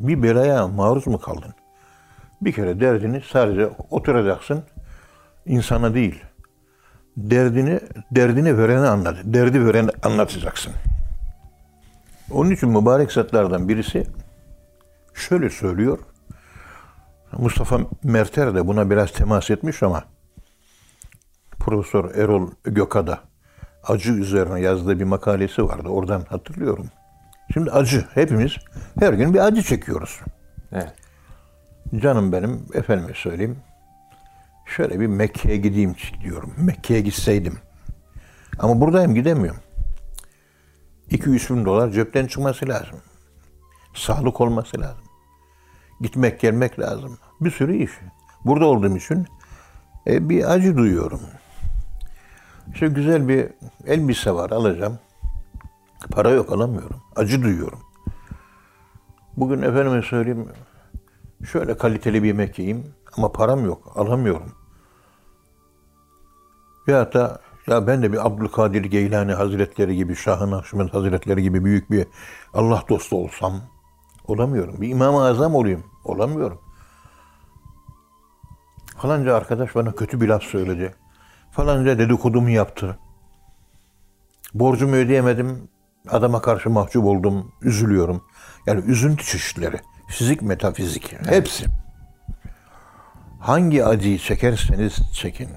[0.00, 1.54] bir belaya maruz mu kaldın?
[2.42, 4.62] Bir kere derdini sadece oturacaksın.
[5.46, 6.22] insana değil.
[7.16, 9.16] Derdini derdini verene anlat.
[9.24, 10.72] Derdi verene anlatacaksın.
[12.30, 14.06] Onun için mübarek zatlardan birisi
[15.14, 15.98] şöyle söylüyor.
[17.32, 20.04] Mustafa Merter de buna biraz temas etmiş ama
[21.58, 23.20] Profesör Erol Gökada
[23.84, 25.88] acı üzerine yazdığı bir makalesi vardı.
[25.88, 26.86] Oradan hatırlıyorum.
[27.52, 28.04] Şimdi acı.
[28.14, 28.52] Hepimiz
[29.00, 30.20] her gün bir acı çekiyoruz.
[30.72, 31.01] Evet.
[31.96, 33.58] Canım benim, efendime söyleyeyim.
[34.66, 36.54] Şöyle bir Mekke'ye gideyim diyorum.
[36.56, 37.58] Mekke'ye gitseydim.
[38.58, 39.60] Ama buradayım gidemiyorum.
[41.10, 42.98] 2-3 bin dolar cepten çıkması lazım.
[43.94, 45.04] Sağlık olması lazım.
[46.00, 47.18] Gitmek gelmek lazım.
[47.40, 47.90] Bir sürü iş.
[48.44, 49.26] Burada olduğum için
[50.06, 51.20] e, bir acı duyuyorum.
[52.74, 53.48] İşte güzel bir
[53.86, 54.98] elbise var alacağım.
[56.10, 57.02] Para yok alamıyorum.
[57.16, 57.80] Acı duyuyorum.
[59.36, 60.48] Bugün efendime söyleyeyim
[61.46, 64.52] şöyle kaliteli bir yemek yiyeyim ama param yok alamıyorum.
[66.86, 71.90] Ya da ya ben de bir Abdülkadir Geylani Hazretleri gibi, Şah-ı Nakşibend Hazretleri gibi büyük
[71.90, 72.06] bir
[72.54, 73.60] Allah dostu olsam
[74.24, 74.80] olamıyorum.
[74.80, 76.60] Bir İmam-ı Azam olayım olamıyorum.
[78.96, 80.94] Falanca arkadaş bana kötü bir laf söyledi.
[81.50, 82.98] Falanca dedikodumu yaptı.
[84.54, 85.68] Borcumu ödeyemedim.
[86.08, 87.52] Adama karşı mahcup oldum.
[87.62, 88.24] Üzülüyorum.
[88.66, 89.80] Yani üzüntü çeşitleri.
[90.12, 91.12] Fizik, metafizik.
[91.26, 91.66] Hepsi.
[93.40, 95.48] Hangi acıyı çekerseniz çekin.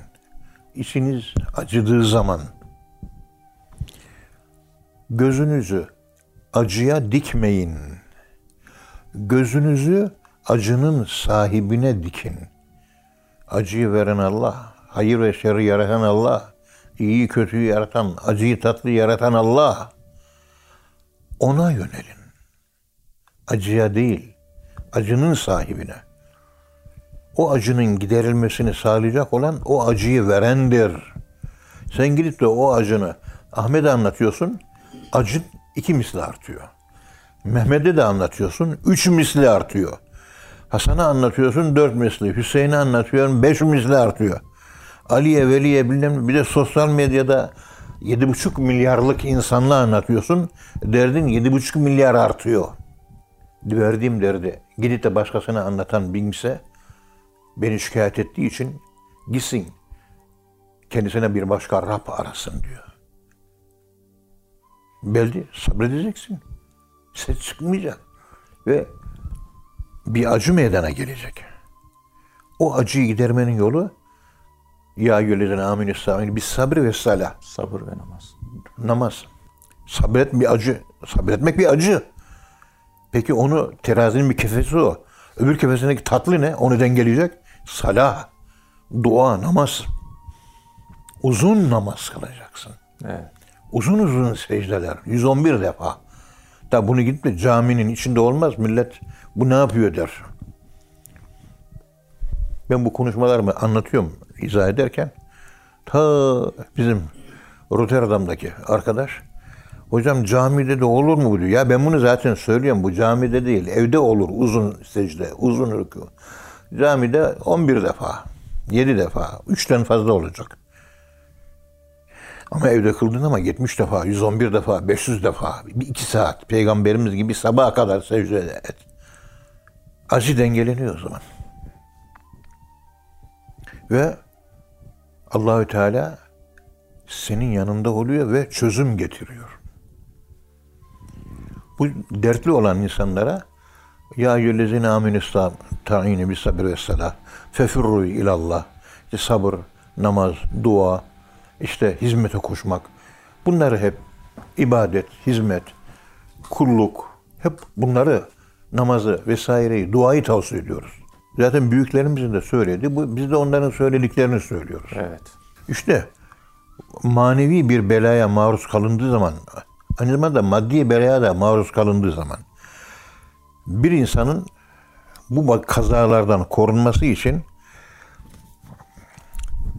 [0.75, 1.23] İçiniz
[1.55, 2.41] acıdığı zaman
[5.09, 5.87] gözünüzü
[6.53, 7.77] acıya dikmeyin.
[9.13, 10.11] Gözünüzü
[10.45, 12.39] acının sahibine dikin.
[13.47, 16.53] Acıyı veren Allah, hayır ve şerri yaratan Allah,
[16.99, 19.89] iyi kötüyü yaratan, acıyı tatlı yaratan Allah.
[21.39, 22.25] Ona yönelin.
[23.47, 24.34] Acıya değil,
[24.95, 25.95] acının sahibine.
[27.37, 31.13] O acının giderilmesini sağlayacak olan o acıyı verendir.
[31.93, 33.15] Sen gidip de o acını
[33.53, 34.59] Ahmet'e anlatıyorsun,
[35.11, 35.43] acın
[35.75, 36.61] iki misli artıyor.
[37.43, 39.97] Mehmet'e de anlatıyorsun, üç misli artıyor.
[40.69, 42.35] Hasan'a anlatıyorsun, dört misli.
[42.35, 44.39] Hüseyin'e anlatıyorsun, beş misli artıyor.
[45.09, 47.51] Ali'ye, Veli'ye bilmem bir de sosyal medyada
[48.01, 50.49] yedi buçuk milyarlık insanla anlatıyorsun.
[50.83, 52.67] Derdin yedi buçuk milyar artıyor.
[53.63, 56.61] Verdiğim derdi gidip de başkasına anlatan bilgise
[57.57, 58.81] beni şikayet ettiği için
[59.31, 59.67] gitsin
[60.89, 62.83] kendisine bir başka Rab arasın diyor.
[65.03, 66.39] Belli sabredeceksin.
[67.13, 67.99] Ses çıkmayacak.
[68.67, 68.87] Ve
[70.05, 71.43] bir acı meydana gelecek.
[72.59, 73.91] O acıyı gidermenin yolu
[74.97, 75.95] ya yülleden amin
[76.35, 77.35] bir sabır ve salah.
[77.41, 78.35] Sabır ve namaz.
[78.77, 79.25] Namaz.
[79.87, 80.83] Sabret bir acı.
[81.05, 82.03] Sabretmek bir acı.
[83.15, 85.03] Peki onu terazinin bir kefesi o.
[85.37, 86.55] Öbür kefesindeki tatlı ne?
[86.55, 87.33] Onu dengeleyecek.
[87.65, 88.27] Salah,
[89.03, 89.83] dua, namaz.
[91.23, 92.71] Uzun namaz kılacaksın.
[93.05, 93.31] Evet.
[93.71, 94.97] Uzun uzun secdeler.
[95.05, 95.97] 111 defa.
[96.71, 98.57] Da bunu gidip de caminin içinde olmaz.
[98.57, 98.99] Millet
[99.35, 100.11] bu ne yapıyor der.
[102.69, 105.11] Ben bu konuşmalarımı anlatıyorum, izah ederken
[105.85, 106.01] ta
[106.77, 107.03] bizim
[107.71, 109.24] Rotterdam'daki arkadaş
[109.95, 111.49] hocam camide de olur mu diyor.
[111.49, 112.83] Ya ben bunu zaten söylüyorum.
[112.83, 116.07] Bu camide değil, evde olur uzun secde, uzun rükû.
[116.79, 118.23] Camide 11 defa,
[118.71, 120.57] 7 defa, 3'ten fazla olacak.
[122.51, 127.73] Ama evde kıldın ama 70 defa, 111 defa, 500 defa, 2 saat peygamberimiz gibi sabaha
[127.73, 128.75] kadar secde et.
[130.09, 131.21] Acı dengeleniyor o zaman.
[133.91, 134.15] Ve
[135.31, 136.17] Allahü Teala
[137.07, 139.54] senin yanında oluyor ve çözüm getiriyor.
[141.79, 143.41] Bu dertli olan insanlara
[144.17, 145.51] ya yüllezine aminista
[145.85, 147.15] ta'ini bis sabir ve salah
[147.51, 148.65] fefirru ilallah
[149.05, 149.55] işte sabır,
[149.97, 150.33] namaz,
[150.63, 151.03] dua,
[151.61, 152.81] işte hizmete koşmak.
[153.45, 153.97] Bunları hep
[154.57, 155.63] ibadet, hizmet,
[156.49, 157.09] kulluk
[157.39, 158.25] hep bunları
[158.73, 160.91] namazı vesaireyi, duayı tavsiye ediyoruz.
[161.37, 162.95] Zaten büyüklerimizin de söyledi.
[162.95, 164.91] Bu, biz de onların söylediklerini söylüyoruz.
[164.95, 165.21] Evet.
[165.67, 166.07] İşte
[167.03, 169.33] manevi bir belaya maruz kalındığı zaman,
[169.99, 172.39] aynı zamanda maddi belaya da maruz kalındığı zaman
[173.67, 174.45] bir insanın
[175.29, 177.45] bu kazalardan korunması için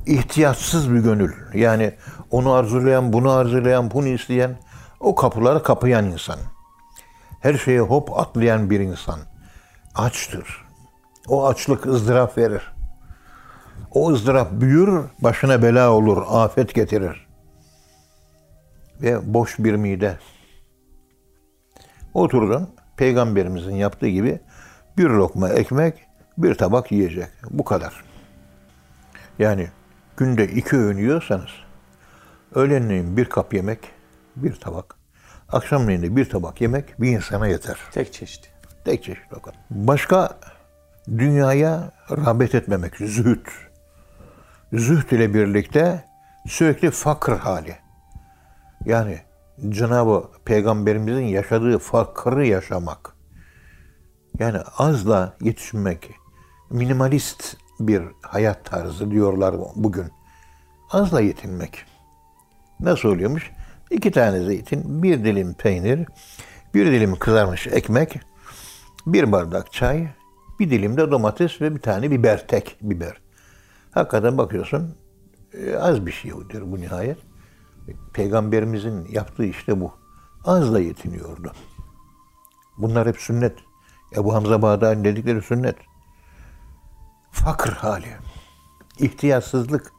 [0.07, 1.33] ihtiyatsız bir gönül.
[1.55, 1.95] Yani
[2.31, 4.59] onu arzulayan, bunu arzulayan, bunu isteyen,
[5.01, 6.39] o kapıları kapayan insan.
[7.41, 9.21] Her şeye hop atlayan bir insan.
[9.95, 10.67] Açtır.
[11.29, 12.73] O açlık ızdırap verir.
[13.91, 17.26] O ızdırap büyür, başına bela olur, afet getirir.
[19.03, 20.19] Ve boş bir mide.
[22.15, 24.41] Oturdun, peygamberimizin yaptığı gibi
[24.99, 26.07] bir lokma ekmek,
[26.39, 27.29] bir tabak yiyecek.
[27.51, 28.05] Bu kadar.
[29.39, 29.69] Yani
[30.17, 31.51] günde iki öğün yiyorsanız
[32.55, 33.79] öğlenleyin bir kap yemek,
[34.37, 34.97] bir tabak.
[35.49, 37.79] Akşamleyin de bir tabak yemek bir insana yeter.
[37.93, 38.51] Tek çeşit.
[38.85, 39.59] Tek çeşit o kadar.
[39.71, 40.39] Başka
[41.09, 43.47] dünyaya rağbet etmemek, zühd.
[44.73, 46.05] Zühd ile birlikte
[46.47, 47.86] sürekli fakr hali.
[48.87, 49.19] Yani
[49.69, 53.13] Cenab-ı Peygamberimizin yaşadığı fakrı yaşamak.
[54.39, 56.11] Yani azla yetişmek,
[56.71, 60.07] minimalist bir hayat tarzı diyorlar bugün.
[60.91, 61.85] Azla yetinmek.
[62.81, 63.51] Nasıl oluyormuş?
[63.91, 66.07] İki tane zeytin, bir dilim peynir,
[66.75, 68.21] bir dilim kızarmış ekmek,
[69.07, 70.09] bir bardak çay,
[70.61, 73.17] bir dilim de domates ve bir tane biber, tek biber.
[73.91, 74.95] Hakikaten bakıyorsun
[75.53, 77.19] e, az bir şeydir bu nihayet.
[78.13, 79.93] Peygamberimizin yaptığı işte bu.
[80.45, 81.53] Azla yetiniyordu.
[82.79, 83.59] Bunlar hep sünnet.
[84.17, 85.77] Ebu Hamza Bağdadi dedikleri sünnet.
[87.31, 88.17] Fakr hali.
[88.99, 89.93] ihtiyatsızlık.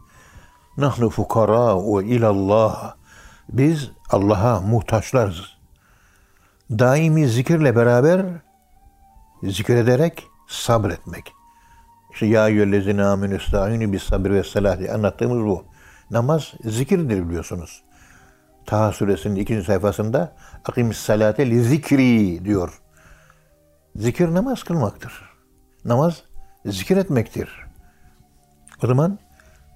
[0.77, 2.95] Nahnu fukara ve ilallah.
[3.49, 5.57] Biz Allah'a muhtaçlarız.
[6.71, 8.25] Daimi zikirle beraber
[9.43, 11.33] zikrederek sabretmek.
[12.13, 15.65] İşte ya eyyühellezine amenü sta'inu bis sabir ve salah diye anlattığımız bu.
[16.11, 17.83] Namaz zikirdir biliyorsunuz.
[18.65, 22.81] Taha suresinin ikinci sayfasında akimis salate li zikri diyor.
[23.95, 25.13] Zikir namaz kılmaktır.
[25.85, 26.23] Namaz
[26.65, 27.49] zikir etmektir.
[28.83, 29.19] O zaman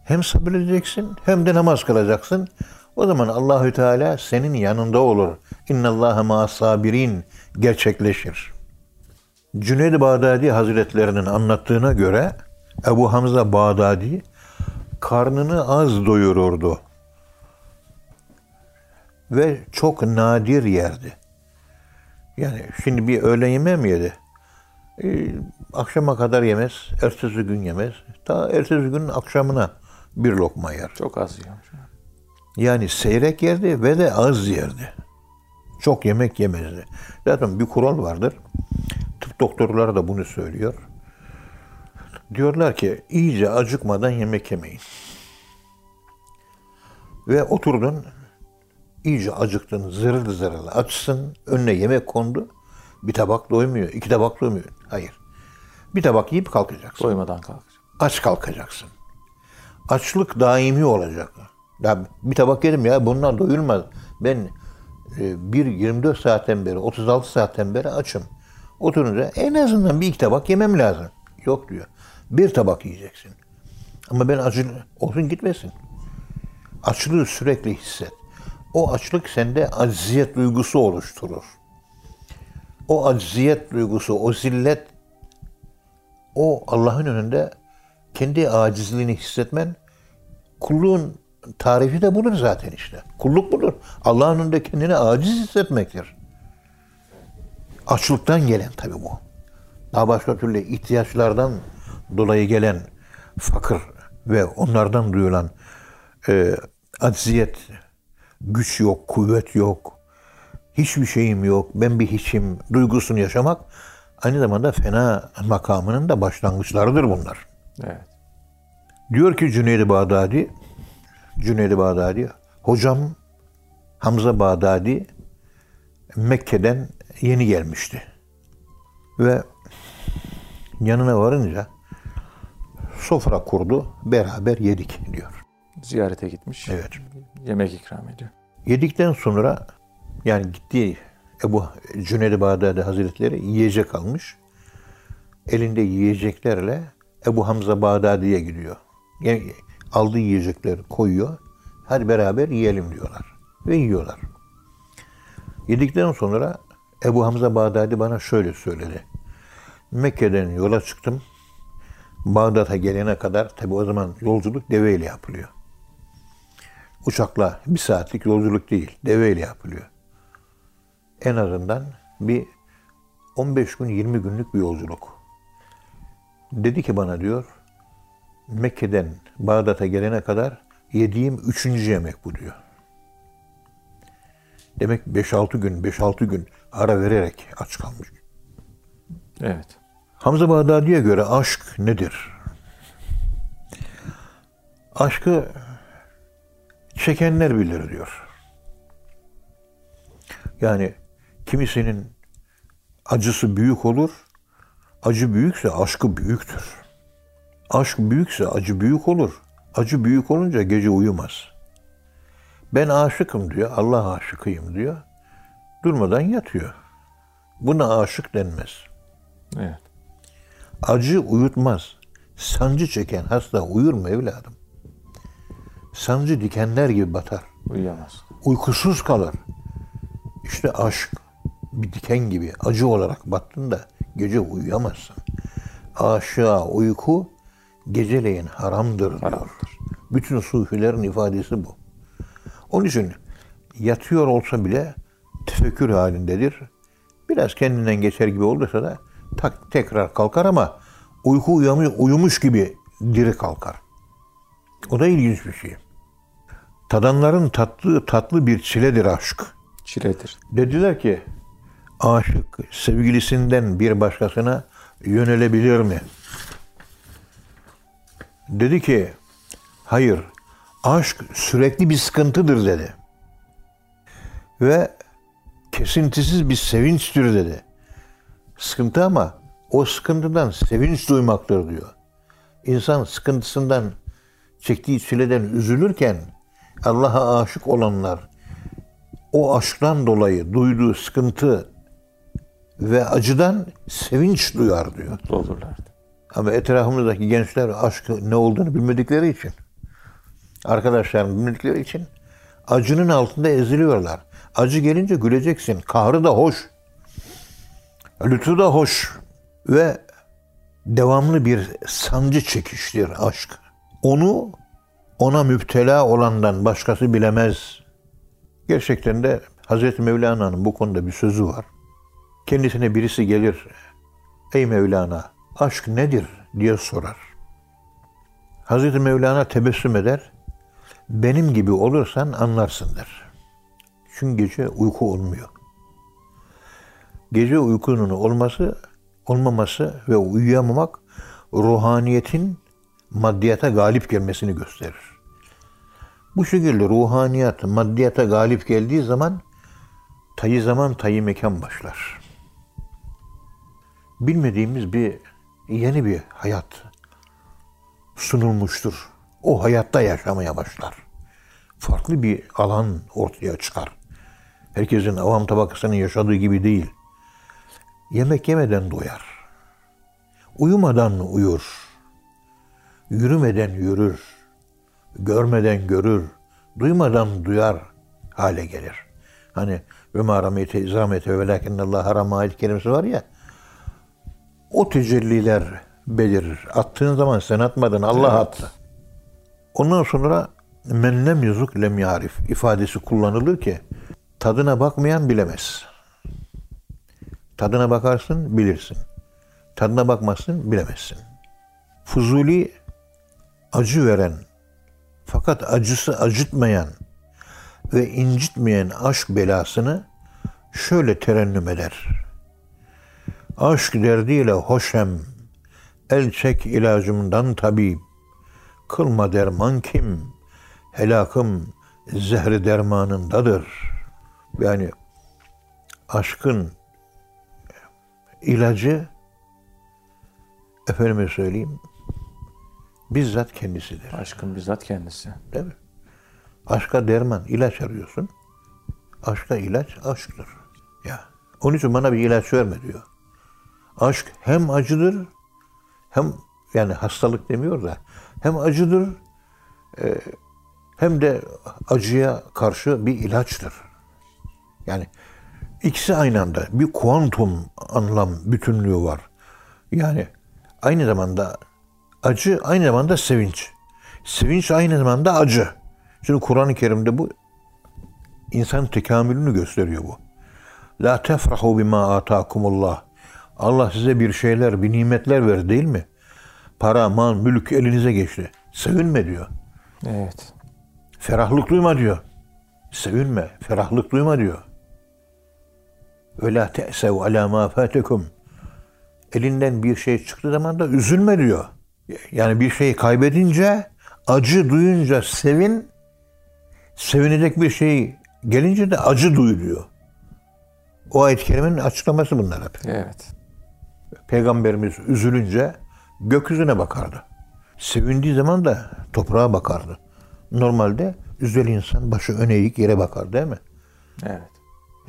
[0.04, 2.48] hem sabredeceksin hem de namaz kılacaksın.
[2.96, 5.38] O zaman Allahü Teala senin yanında olur.
[5.70, 7.24] İnna Allaha ma sabirin
[7.60, 8.54] gerçekleşir.
[9.60, 12.32] Cüneyd Bağdadi Hazretlerinin anlattığına göre
[12.88, 14.22] Ebu Hamza Bağdadi
[15.02, 16.80] karnını az doyururdu.
[19.32, 21.14] Ve çok nadir yerdi.
[22.38, 24.14] Yani şimdi bir öğle yemeği mi yedi?
[25.04, 25.36] Ee,
[25.74, 26.72] akşama kadar yemez,
[27.04, 27.94] ertesi gün yemez.
[28.26, 29.72] Ta ertesi günün akşamına
[30.16, 30.92] bir lokma yer.
[30.96, 31.72] Çok az yiyormuş.
[32.58, 34.94] Yani seyrek yerdi ve de az yerdi.
[35.82, 36.86] Çok yemek yemezdi.
[37.28, 38.34] Zaten bir kural vardır.
[39.22, 40.91] Tıp doktorları da bunu söylüyor.
[42.36, 44.80] Diyorlar ki iyice acıkmadan yemek yemeyin.
[47.28, 48.06] Ve oturdun,
[49.04, 52.48] iyice acıktın, zırıl zırıl açsın, önüne yemek kondu.
[53.04, 54.66] Bir tabak doymuyor, iki tabak doymuyor.
[54.90, 55.20] Hayır.
[55.96, 57.04] Bir tabak yiyip kalkacaksın.
[57.04, 57.82] Doymadan kalkacak.
[58.00, 58.90] Aç kalkacaksın.
[59.90, 61.34] Açlık daimi olacak.
[61.80, 63.82] Ya bir tabak yedim ya bundan doyulmaz.
[64.22, 64.50] Ben
[65.20, 68.24] e, bir 24 saatten beri, 36 saatten beri açım.
[68.80, 71.08] Oturunca en azından bir iki tabak yemem lazım.
[71.46, 71.86] Yok diyor.
[72.32, 73.32] Bir tabak yiyeceksin.
[74.10, 74.66] Ama ben acı
[75.00, 75.72] olsun gitmesin.
[76.84, 78.12] Açlığı sürekli hisset.
[78.74, 81.44] O açlık sende acziyet duygusu oluşturur.
[82.88, 84.88] O acziyet duygusu, o zillet,
[86.36, 87.52] o Allah'ın önünde
[88.14, 89.76] kendi acizliğini hissetmen,
[90.60, 91.16] kulluğun
[91.60, 93.04] tarifi de budur zaten işte.
[93.18, 93.74] Kulluk budur.
[94.04, 96.16] Allah'ın önünde kendini aciz hissetmektir.
[97.88, 99.20] Açlıktan gelen tabii bu.
[99.94, 101.52] Daha başka türlü ihtiyaçlardan
[102.18, 102.82] dolayı gelen
[103.40, 103.78] fakir
[104.28, 105.50] ve onlardan duyulan
[106.30, 106.56] e,
[107.00, 107.58] acziyet,
[108.42, 110.00] güç yok, kuvvet yok,
[110.74, 113.62] hiçbir şeyim yok, ben bir hiçim duygusunu yaşamak
[114.22, 117.46] aynı zamanda fena makamının da başlangıçlarıdır bunlar.
[117.84, 118.02] Evet.
[119.14, 120.50] Diyor ki Cüneyd-i Bağdadi,
[121.40, 122.30] Cüneyd-i Bağdadi,
[122.62, 122.98] hocam
[124.00, 125.08] Hamza Bağdadi
[126.16, 126.90] Mekke'den
[127.22, 128.04] yeni gelmişti.
[129.20, 129.44] Ve
[130.80, 131.68] yanına varınca
[133.02, 135.46] sofra kurdu, beraber yedik diyor.
[135.84, 136.70] Ziyarete gitmiş.
[136.70, 136.90] Evet.
[137.46, 138.30] Yemek ikram ediyor.
[138.66, 139.68] Yedikten sonra
[140.26, 140.98] yani gittiği
[141.44, 141.66] Ebu
[142.02, 144.38] Cüneyd-i Bağdadi Hazretleri yiyecek almış.
[145.48, 146.84] Elinde yiyeceklerle
[147.28, 148.76] Ebu Hamza Bağdadi'ye gidiyor.
[149.22, 149.44] Yani
[149.92, 151.38] aldığı yiyecekleri koyuyor.
[151.86, 153.26] Hadi beraber yiyelim diyorlar.
[153.68, 154.20] Ve yiyorlar.
[155.68, 156.58] Yedikten sonra
[157.06, 159.06] Ebu Hamza Bağdadi bana şöyle söyledi.
[159.92, 161.22] Mekke'den yola çıktım.
[162.26, 165.50] Bağdat'a gelene kadar tabi o zaman yolculuk deveyle yapılıyor.
[167.06, 169.90] Uçakla bir saatlik yolculuk değil, deveyle yapılıyor.
[171.22, 171.86] En azından
[172.20, 172.46] bir
[173.36, 175.22] 15 gün 20 günlük bir yolculuk.
[176.52, 177.46] Dedi ki bana diyor
[178.48, 180.62] Mekke'den Bağdat'a gelene kadar
[180.94, 182.56] yediğim üçüncü yemek bu diyor.
[184.80, 188.12] Demek 5-6 gün, 5-6 gün ara vererek aç kalmış.
[189.42, 189.81] Evet.
[190.22, 192.30] Hamza Bağdadi'ye göre aşk nedir?
[194.96, 195.46] Aşkı
[196.96, 198.28] çekenler bilir diyor.
[200.62, 200.94] Yani
[201.46, 202.14] kimisinin
[203.06, 204.12] acısı büyük olur,
[205.04, 206.64] acı büyükse aşkı büyüktür.
[207.70, 209.42] Aşk büyükse acı büyük olur.
[209.76, 211.32] Acı büyük olunca gece uyumaz.
[212.74, 214.98] Ben aşıkım diyor, Allah aşıkıyım diyor.
[215.84, 216.74] Durmadan yatıyor.
[217.60, 218.72] Buna aşık denmez.
[219.60, 219.91] Evet.
[220.82, 221.96] Acı uyutmaz.
[222.36, 224.54] Sancı çeken hasta uyur mu evladım?
[225.94, 227.44] Sancı dikenler gibi batar.
[227.70, 228.24] Uyuyamaz.
[228.46, 229.36] Uykusuz kalır.
[230.44, 231.12] İşte aşk
[231.74, 235.16] bir diken gibi acı olarak battığında gece uyuyamazsın.
[235.96, 237.30] Aşığa uyku
[237.92, 239.22] geceleyin haramdır diyor.
[239.22, 239.78] Haramdır.
[240.12, 241.76] Bütün sufilerin ifadesi bu.
[242.70, 243.14] Onun için
[243.80, 244.96] yatıyor olsa bile
[245.48, 246.62] tefekkür halindedir.
[247.30, 248.98] Biraz kendinden geçer gibi olursa da
[249.38, 250.80] tak, tekrar kalkar ama
[251.24, 253.76] uyku uyamış, uyumuş gibi diri kalkar.
[254.90, 255.76] O da ilginç bir şey.
[256.90, 259.46] Tadanların tatlı tatlı bir çiledir aşk.
[259.86, 260.38] Çiledir.
[260.52, 261.22] Dediler ki
[262.00, 264.64] aşık sevgilisinden bir başkasına
[265.06, 266.02] yönelebilir mi?
[268.50, 269.14] Dedi ki
[269.86, 270.20] hayır
[270.84, 272.94] aşk sürekli bir sıkıntıdır dedi.
[274.62, 274.92] Ve
[275.72, 277.64] kesintisiz bir sevinçtir dedi.
[278.62, 279.34] Sıkıntı ama
[279.72, 281.96] o sıkıntıdan sevinç duymaktır diyor.
[282.66, 283.84] İnsan sıkıntısından
[284.60, 286.18] çektiği çileden üzülürken
[286.84, 288.30] Allah'a aşık olanlar
[289.32, 291.70] o aşktan dolayı duyduğu sıkıntı
[292.80, 295.12] ve acıdan sevinç duyar diyor.
[295.12, 295.92] Mutlu olurlardı.
[296.36, 299.52] Ama etrafımızdaki gençler aşkı ne olduğunu bilmedikleri için,
[300.66, 302.08] arkadaşlarım bilmedikleri için
[302.68, 304.20] acının altında eziliyorlar.
[304.56, 305.80] Acı gelince güleceksin.
[305.80, 306.71] Kahrı da hoş.
[308.26, 309.20] Lütfu da hoş.
[309.68, 309.98] Ve
[310.86, 313.60] devamlı bir sancı çekiştir aşk.
[314.02, 314.52] Onu
[315.20, 317.80] ona müptela olandan başkası bilemez.
[318.68, 321.66] Gerçekten de Hazreti Mevlana'nın bu konuda bir sözü var.
[322.48, 323.68] Kendisine birisi gelir,
[324.54, 326.26] ey Mevlana aşk nedir
[326.60, 327.18] diye sorar.
[328.66, 330.32] Hazreti Mevlana tebessüm eder,
[331.10, 333.32] benim gibi olursan anlarsın der.
[334.20, 335.50] Çünkü gece uyku olmuyor.
[337.32, 338.78] Gece uykunun olması,
[339.26, 341.00] olmaması ve uyuyamamak
[341.54, 342.60] ruhaniyetin
[343.10, 345.12] maddiyata galip gelmesini gösterir.
[346.36, 349.42] Bu şekilde ruhaniyat maddiyata galip geldiği zaman
[350.38, 352.22] tayı zaman tayı mekan başlar.
[354.20, 355.20] Bilmediğimiz bir
[355.70, 356.84] yeni bir hayat
[358.16, 359.10] sunulmuştur.
[359.44, 360.96] O hayatta yaşamaya başlar.
[361.80, 363.98] Farklı bir alan ortaya çıkar.
[364.74, 366.92] Herkesin avam tabakasının yaşadığı gibi değil.
[368.12, 369.22] Yemek yemeden doyar.
[370.58, 371.62] Uyumadan uyur.
[373.10, 374.20] Yürümeden yürür.
[375.16, 376.32] Görmeden görür.
[376.80, 377.78] Duymadan duyar
[378.36, 378.96] hale gelir.
[379.54, 379.82] Hani
[380.16, 383.24] ve ma rameyte izamete ve lakinnallah harama ayet kelimesi var ya.
[384.72, 385.64] O tecelliler
[386.08, 386.60] belirir.
[386.74, 388.72] Attığın zaman sen atmadın Allah attı.
[389.74, 390.48] Ondan sonra
[390.86, 393.80] men lem yuzuk lem yarif ifadesi kullanılır ki
[394.40, 395.91] tadına bakmayan bilemez.
[397.62, 398.98] Tadına bakarsın bilirsin.
[399.76, 401.18] Tadına bakmazsın bilemezsin.
[402.06, 402.72] Fuzuli
[403.72, 404.34] acı veren
[405.26, 406.88] fakat acısı acıtmayan
[407.94, 410.08] ve incitmeyen aşk belasını
[410.72, 412.08] şöyle terennüm eder.
[413.58, 415.20] Aşk derdiyle hoşem,
[416.10, 418.00] el çek ilacımdan tabip.
[418.90, 420.34] Kılma derman kim,
[420.92, 421.74] helakım
[422.08, 423.66] zehri dermanındadır.
[424.60, 424.92] Yani
[426.10, 426.81] aşkın
[428.42, 429.10] ilacı
[430.90, 431.80] efendime söyleyeyim
[433.12, 434.14] bizzat kendisidir.
[434.14, 435.30] Aşkın bizzat kendisi.
[435.54, 435.76] Değil mi?
[436.68, 438.30] Aşka derman, ilaç arıyorsun.
[439.24, 440.48] Aşka ilaç aşktır.
[441.06, 441.26] Ya.
[441.62, 443.04] Onun için bana bir ilaç verme diyor.
[443.98, 445.28] Aşk hem acıdır
[446.10, 446.34] hem
[446.74, 447.98] yani hastalık demiyor da
[448.44, 449.10] hem acıdır
[450.02, 450.22] e,
[450.98, 451.42] hem de
[451.88, 453.74] acıya karşı bir ilaçtır.
[454.86, 455.08] Yani
[455.84, 459.22] ikisi aynı anda bir kuantum anlam bütünlüğü var.
[459.92, 460.28] Yani
[460.82, 461.58] aynı zamanda
[462.24, 463.72] acı aynı zamanda sevinç.
[464.24, 465.68] Sevinç aynı zamanda acı.
[466.26, 467.30] Şimdi Kur'an-ı Kerim'de bu
[468.52, 470.18] insan tekamülünü gösteriyor bu.
[471.02, 473.02] La tefrahu bima atakumullah.
[473.58, 476.06] Allah size bir şeyler, bir nimetler verdi değil mi?
[476.80, 478.52] Para, mal, mülk elinize geçti.
[478.72, 479.48] Sevinme diyor.
[480.08, 480.54] Evet.
[481.20, 482.18] Ferahlık duyma diyor.
[482.92, 484.64] Sevinme, ferahlık duyma diyor.
[486.44, 488.26] Ve la te'sev ala ma fatekum.
[489.34, 491.66] Elinden bir şey çıktığı zaman da üzülme diyor.
[492.32, 493.88] Yani bir şeyi kaybedince,
[494.28, 495.88] acı duyunca sevin,
[496.96, 498.16] sevinecek bir şey
[498.48, 499.86] gelince de acı duy diyor.
[501.12, 502.80] O ayet-i kerimenin açıklaması bunlar hep.
[502.86, 503.28] Evet.
[504.28, 505.76] Peygamberimiz üzülünce
[506.22, 507.24] gökyüzüne bakardı.
[507.78, 510.00] Sevindiği zaman da toprağa bakardı.
[510.52, 513.60] Normalde üzül insan başı öne eğik yere bakar değil mi?
[514.26, 514.51] Evet.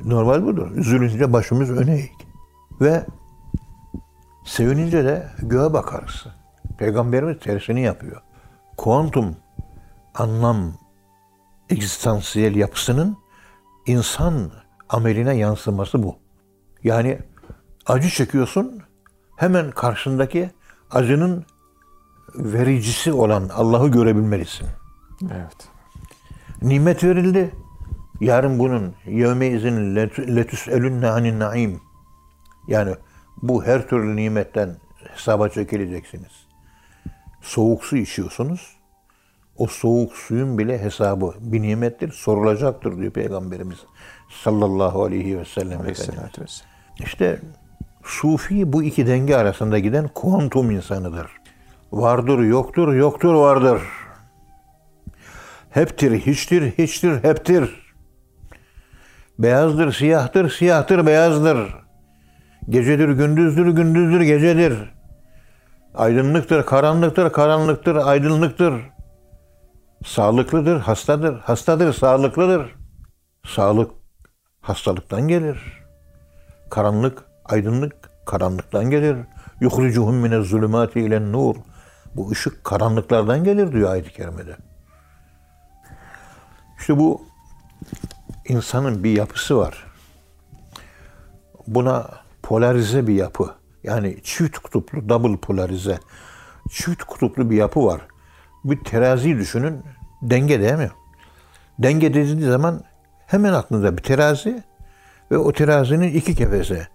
[0.05, 0.71] Normal budur.
[0.71, 2.27] Üzülünce başımız öne eğik.
[2.81, 3.07] Ve
[4.45, 6.27] sevinince de göğe bakarız.
[6.79, 8.23] Peygamberimiz tersini yapıyor.
[8.77, 9.37] Kuantum
[10.15, 10.73] anlam
[11.71, 13.17] egzistansiyel yapısının
[13.87, 14.51] insan
[14.89, 16.17] ameline yansıması bu.
[16.85, 17.19] Yani
[17.87, 18.83] acı çekiyorsun
[19.37, 20.51] hemen karşındaki
[20.91, 21.45] acının
[22.35, 24.67] vericisi olan Allah'ı görebilmelisin.
[25.23, 25.69] Evet.
[26.63, 27.55] Nimet verildi.
[28.23, 29.97] Yarın bunun yevme izin
[30.37, 31.81] letüs elünne anin naim.
[32.69, 32.95] Yani
[33.43, 34.77] bu her türlü nimetten
[35.13, 36.47] hesaba çekileceksiniz.
[37.41, 38.77] Soğuk su içiyorsunuz.
[39.57, 43.79] O soğuk suyun bile hesabı bir nimettir, sorulacaktır diyor Peygamberimiz
[44.43, 45.87] sallallahu aleyhi ve sellem.
[45.87, 46.65] Efendimiz.
[46.99, 47.41] İşte
[48.05, 51.27] Sufi bu iki denge arasında giden kuantum insanıdır.
[51.93, 53.83] Vardır, yoktur, yoktur, vardır.
[55.71, 57.82] Heptir, hiçtir, hiçtir, heptir.
[59.43, 61.75] Beyazdır, siyahtır, siyahtır, beyazdır.
[62.69, 64.95] Gecedir, gündüzdür, gündüzdür, gecedir.
[65.95, 68.75] Aydınlıktır, karanlıktır, karanlıktır, aydınlıktır.
[70.07, 72.75] Sağlıklıdır, hastadır, hastadır, sağlıklıdır.
[73.47, 73.91] Sağlık
[74.61, 75.83] hastalıktan gelir.
[76.71, 77.95] Karanlık, aydınlık
[78.27, 79.17] karanlıktan gelir.
[79.61, 81.57] Yuhricuhum mine zulümati ile nur.
[82.15, 84.57] Bu ışık karanlıklardan gelir diyor ayet-i kerimede.
[86.79, 87.32] İşte bu
[88.49, 89.85] insanın bir yapısı var.
[91.67, 92.11] Buna
[92.43, 93.51] polarize bir yapı.
[93.85, 95.99] Yani çift kutuplu, double polarize.
[96.71, 98.01] Çift kutuplu bir yapı var.
[98.65, 99.83] Bir terazi düşünün,
[100.23, 100.91] denge değil mi?
[101.79, 102.85] Denge dediğiniz zaman
[103.27, 104.63] hemen aklınıza bir terazi
[105.31, 106.87] ve o terazinin iki kefesi.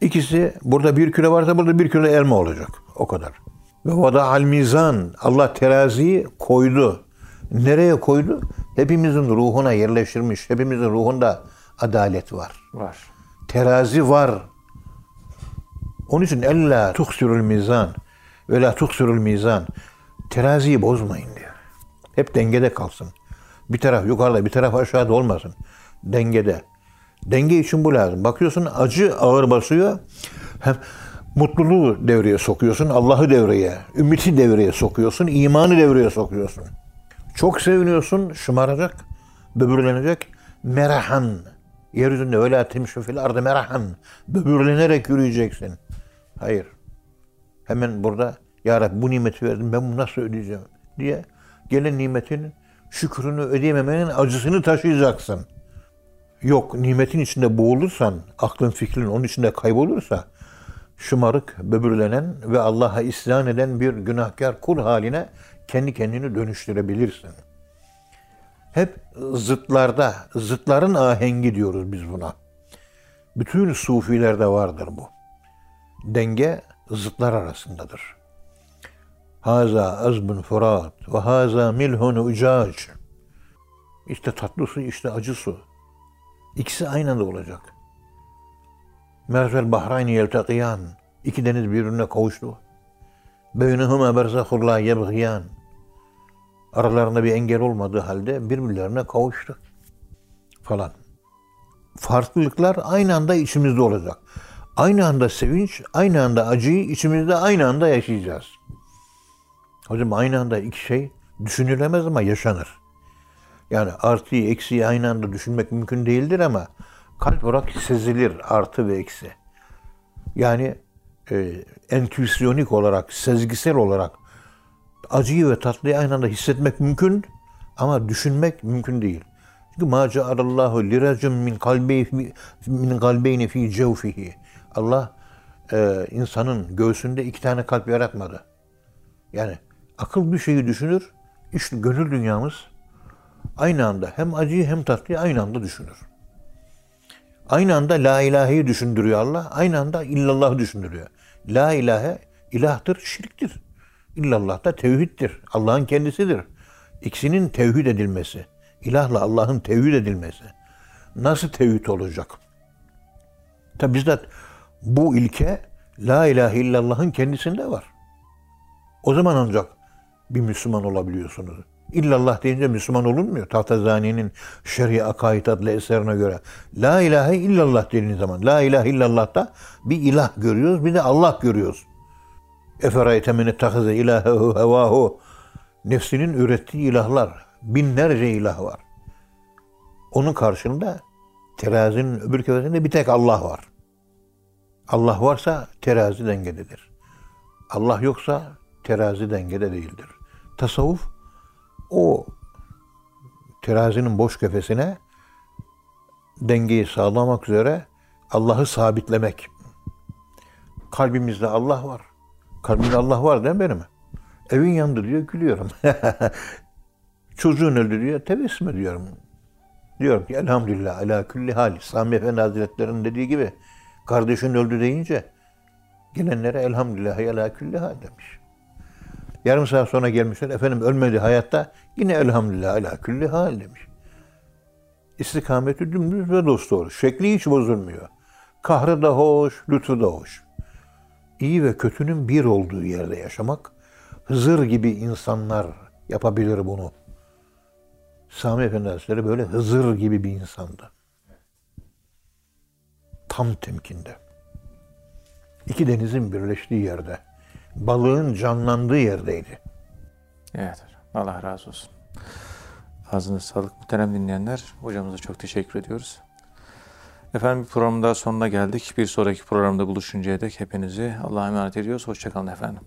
[0.00, 2.68] İkisi burada bir kilo varsa burada bir kilo elma olacak.
[2.96, 3.32] O kadar.
[3.86, 5.14] Ve vada al mizan.
[5.20, 7.04] Allah teraziyi koydu.
[7.50, 8.40] Nereye koydu?
[8.76, 10.50] Hepimizin ruhuna yerleştirmiş.
[10.50, 11.42] Hepimizin ruhunda
[11.78, 12.52] adalet var.
[12.74, 12.96] Var.
[13.48, 14.30] Terazi var.
[16.08, 17.94] Onun için ella tuksirul mizan
[18.50, 19.66] ve la tuksirul mizan.
[20.30, 21.50] Teraziyi bozmayın diyor.
[22.14, 23.08] Hep dengede kalsın.
[23.70, 25.54] Bir taraf yukarıda bir taraf aşağıda olmasın.
[26.04, 26.62] Dengede.
[27.24, 28.24] Denge için bu lazım.
[28.24, 29.98] Bakıyorsun acı ağır basıyor.
[30.60, 30.76] Hem
[31.36, 32.88] mutluluğu devreye sokuyorsun.
[32.90, 35.26] Allah'ı devreye, ümiti devreye sokuyorsun.
[35.26, 36.64] imanı devreye sokuyorsun.
[37.36, 38.32] Çok seviniyorsun.
[38.32, 38.96] Şımaracak.
[39.56, 40.26] Böbürlenecek.
[40.62, 41.38] Merahan.
[41.92, 43.82] Yeryüzünde öyle temşu fil ardı merahan.
[44.28, 45.74] Böbürlenerek yürüyeceksin.
[46.38, 46.66] Hayır.
[47.64, 50.62] Hemen burada Ya Rabbi bu nimeti verdim ben bunu nasıl ödeyeceğim
[50.98, 51.24] diye
[51.70, 52.52] gelen nimetin
[52.90, 55.46] şükrünü ödeyememenin acısını taşıyacaksın.
[56.42, 60.24] Yok nimetin içinde boğulursan, aklın fikrin onun içinde kaybolursa
[60.96, 65.28] şımarık, böbürlenen ve Allah'a isyan eden bir günahkar kul haline
[65.68, 67.30] kendi kendini dönüştürebilirsin.
[68.72, 69.00] Hep
[69.32, 72.32] zıtlarda, zıtların ahengi diyoruz biz buna.
[73.36, 75.08] Bütün sufilerde vardır bu.
[76.04, 78.16] Denge zıtlar arasındadır.
[79.40, 82.76] Haza azbun furat ve haza milhun ucac.
[84.06, 85.58] İşte tatlı su, işte acı su.
[86.56, 87.60] İkisi aynı anda olacak.
[89.28, 90.80] Merzel bahrayni yeltakiyan.
[91.24, 92.58] İki deniz birbirine kavuştu.
[93.54, 95.55] Beynehuma berzahur la yebgiyan.
[96.76, 99.58] Aralarında bir engel olmadığı halde birbirlerine kavuştu.
[100.62, 100.92] Falan.
[101.98, 104.18] Farklılıklar aynı anda içimizde olacak.
[104.76, 108.44] Aynı anda sevinç, aynı anda acıyı içimizde aynı anda yaşayacağız.
[109.88, 111.12] Hocam aynı anda iki şey
[111.44, 112.78] düşünülemez ama yaşanır.
[113.70, 116.66] Yani artıyı, eksiyi aynı anda düşünmek mümkün değildir ama
[117.20, 119.32] kalp olarak sezilir artı ve eksi.
[120.34, 120.78] Yani
[121.30, 124.25] e, entüisyonik olarak, sezgisel olarak
[125.10, 127.24] acıyı ve tatlıyı aynı anda hissetmek mümkün
[127.76, 129.24] ama düşünmek mümkün değil.
[129.74, 132.08] Çünkü ma cealallahu liracun min kalbi
[132.66, 134.34] min kalbeyni fi cevfihi.
[134.74, 135.12] Allah
[135.72, 138.44] e, insanın göğsünde iki tane kalp yaratmadı.
[139.32, 139.58] Yani
[139.98, 141.10] akıl bir şeyi düşünür.
[141.52, 142.54] İşte gönül dünyamız
[143.56, 145.96] aynı anda hem acıyı hem tatlıyı aynı anda düşünür.
[147.48, 149.50] Aynı anda la ilaheyi düşündürüyor Allah.
[149.50, 151.06] Aynı anda illallah düşündürüyor.
[151.48, 152.18] La ilahe
[152.52, 153.65] ilahtır, şirktir.
[154.16, 155.40] İllallah da tevhiddir.
[155.52, 156.40] Allah'ın kendisidir.
[157.02, 158.46] İkisinin tevhid edilmesi.
[158.82, 160.44] ilahla Allah'ın tevhid edilmesi.
[161.16, 162.26] Nasıl tevhid olacak?
[163.78, 164.24] Tabi bizzat
[164.82, 165.60] bu ilke
[165.98, 167.84] La ilahe illallah'ın kendisinde var.
[169.02, 169.66] O zaman ancak
[170.30, 171.56] bir Müslüman olabiliyorsunuz.
[171.92, 173.48] İllallah deyince Müslüman olunmuyor.
[173.48, 174.32] Tahtazani'nin
[174.64, 176.40] Şer'i Akaid adlı eserine göre.
[176.76, 178.46] La ilahe illallah dediğiniz zaman.
[178.46, 179.52] La ilahe illallah'ta
[179.84, 181.86] bir ilah görüyoruz, bir de Allah görüyoruz.
[182.82, 185.20] Eferayte men ittahaze ilahehu hevahu.
[185.84, 187.46] Nefsinin ürettiği ilahlar.
[187.62, 188.80] Binlerce ilah var.
[190.12, 191.00] Onun karşılığında
[191.56, 193.60] terazinin öbür kefesinde bir tek Allah var.
[194.88, 196.90] Allah varsa terazi dengededir.
[197.70, 198.52] Allah yoksa
[198.84, 200.06] terazi dengede değildir.
[200.58, 201.08] Tasavvuf
[201.90, 202.26] o
[203.62, 204.98] terazinin boş kefesine
[206.40, 207.86] dengeyi sağlamak üzere
[208.30, 209.46] Allah'ı sabitlemek.
[210.90, 212.00] Kalbimizde Allah var.
[212.66, 213.80] Kalbimde Allah var değil mi benim?
[214.50, 215.68] Evin yandı diyor gülüyorum.
[217.36, 219.08] Çocuğun öldü diyor tebessüm ediyorum.
[220.00, 221.76] Diyorum ki elhamdülillah ala külli hal.
[221.80, 223.52] Sami Efendi Hazretleri'nin dediği gibi
[224.06, 225.24] kardeşin öldü deyince
[226.14, 228.38] gelenlere elhamdülillah ala külli hal demiş.
[229.44, 233.80] Yarım saat sonra gelmişler efendim ölmedi hayatta yine elhamdülillah ala külli hal demiş.
[235.18, 236.90] İstikameti dümdüz ve dosdoğru.
[236.90, 238.08] Şekli hiç bozulmuyor.
[238.62, 240.45] Kahrı da hoş, lütfu da hoş.
[241.40, 243.72] İyi ve kötünün bir olduğu yerde yaşamak,
[244.24, 245.66] Hızır gibi insanlar
[246.08, 246.92] yapabilir bunu.
[248.28, 250.92] Sami Efendi Hazretleri böyle Hızır gibi bir insandı.
[253.28, 254.16] Tam temkinde.
[255.66, 257.18] İki denizin birleştiği yerde.
[257.76, 259.58] Balığın canlandığı yerdeydi.
[260.54, 260.84] Evet.
[261.14, 261.90] Allah razı olsun.
[263.12, 263.72] Ağzınıza sağlık.
[263.76, 266.20] Muhterem dinleyenler, hocamıza çok teşekkür ediyoruz.
[267.34, 268.94] Efendim bir programın daha sonuna geldik.
[268.98, 272.08] Bir sonraki programda buluşuncaya dek hepinizi Allah'a emanet ediyoruz.
[272.08, 272.82] Hoşçakalın efendim.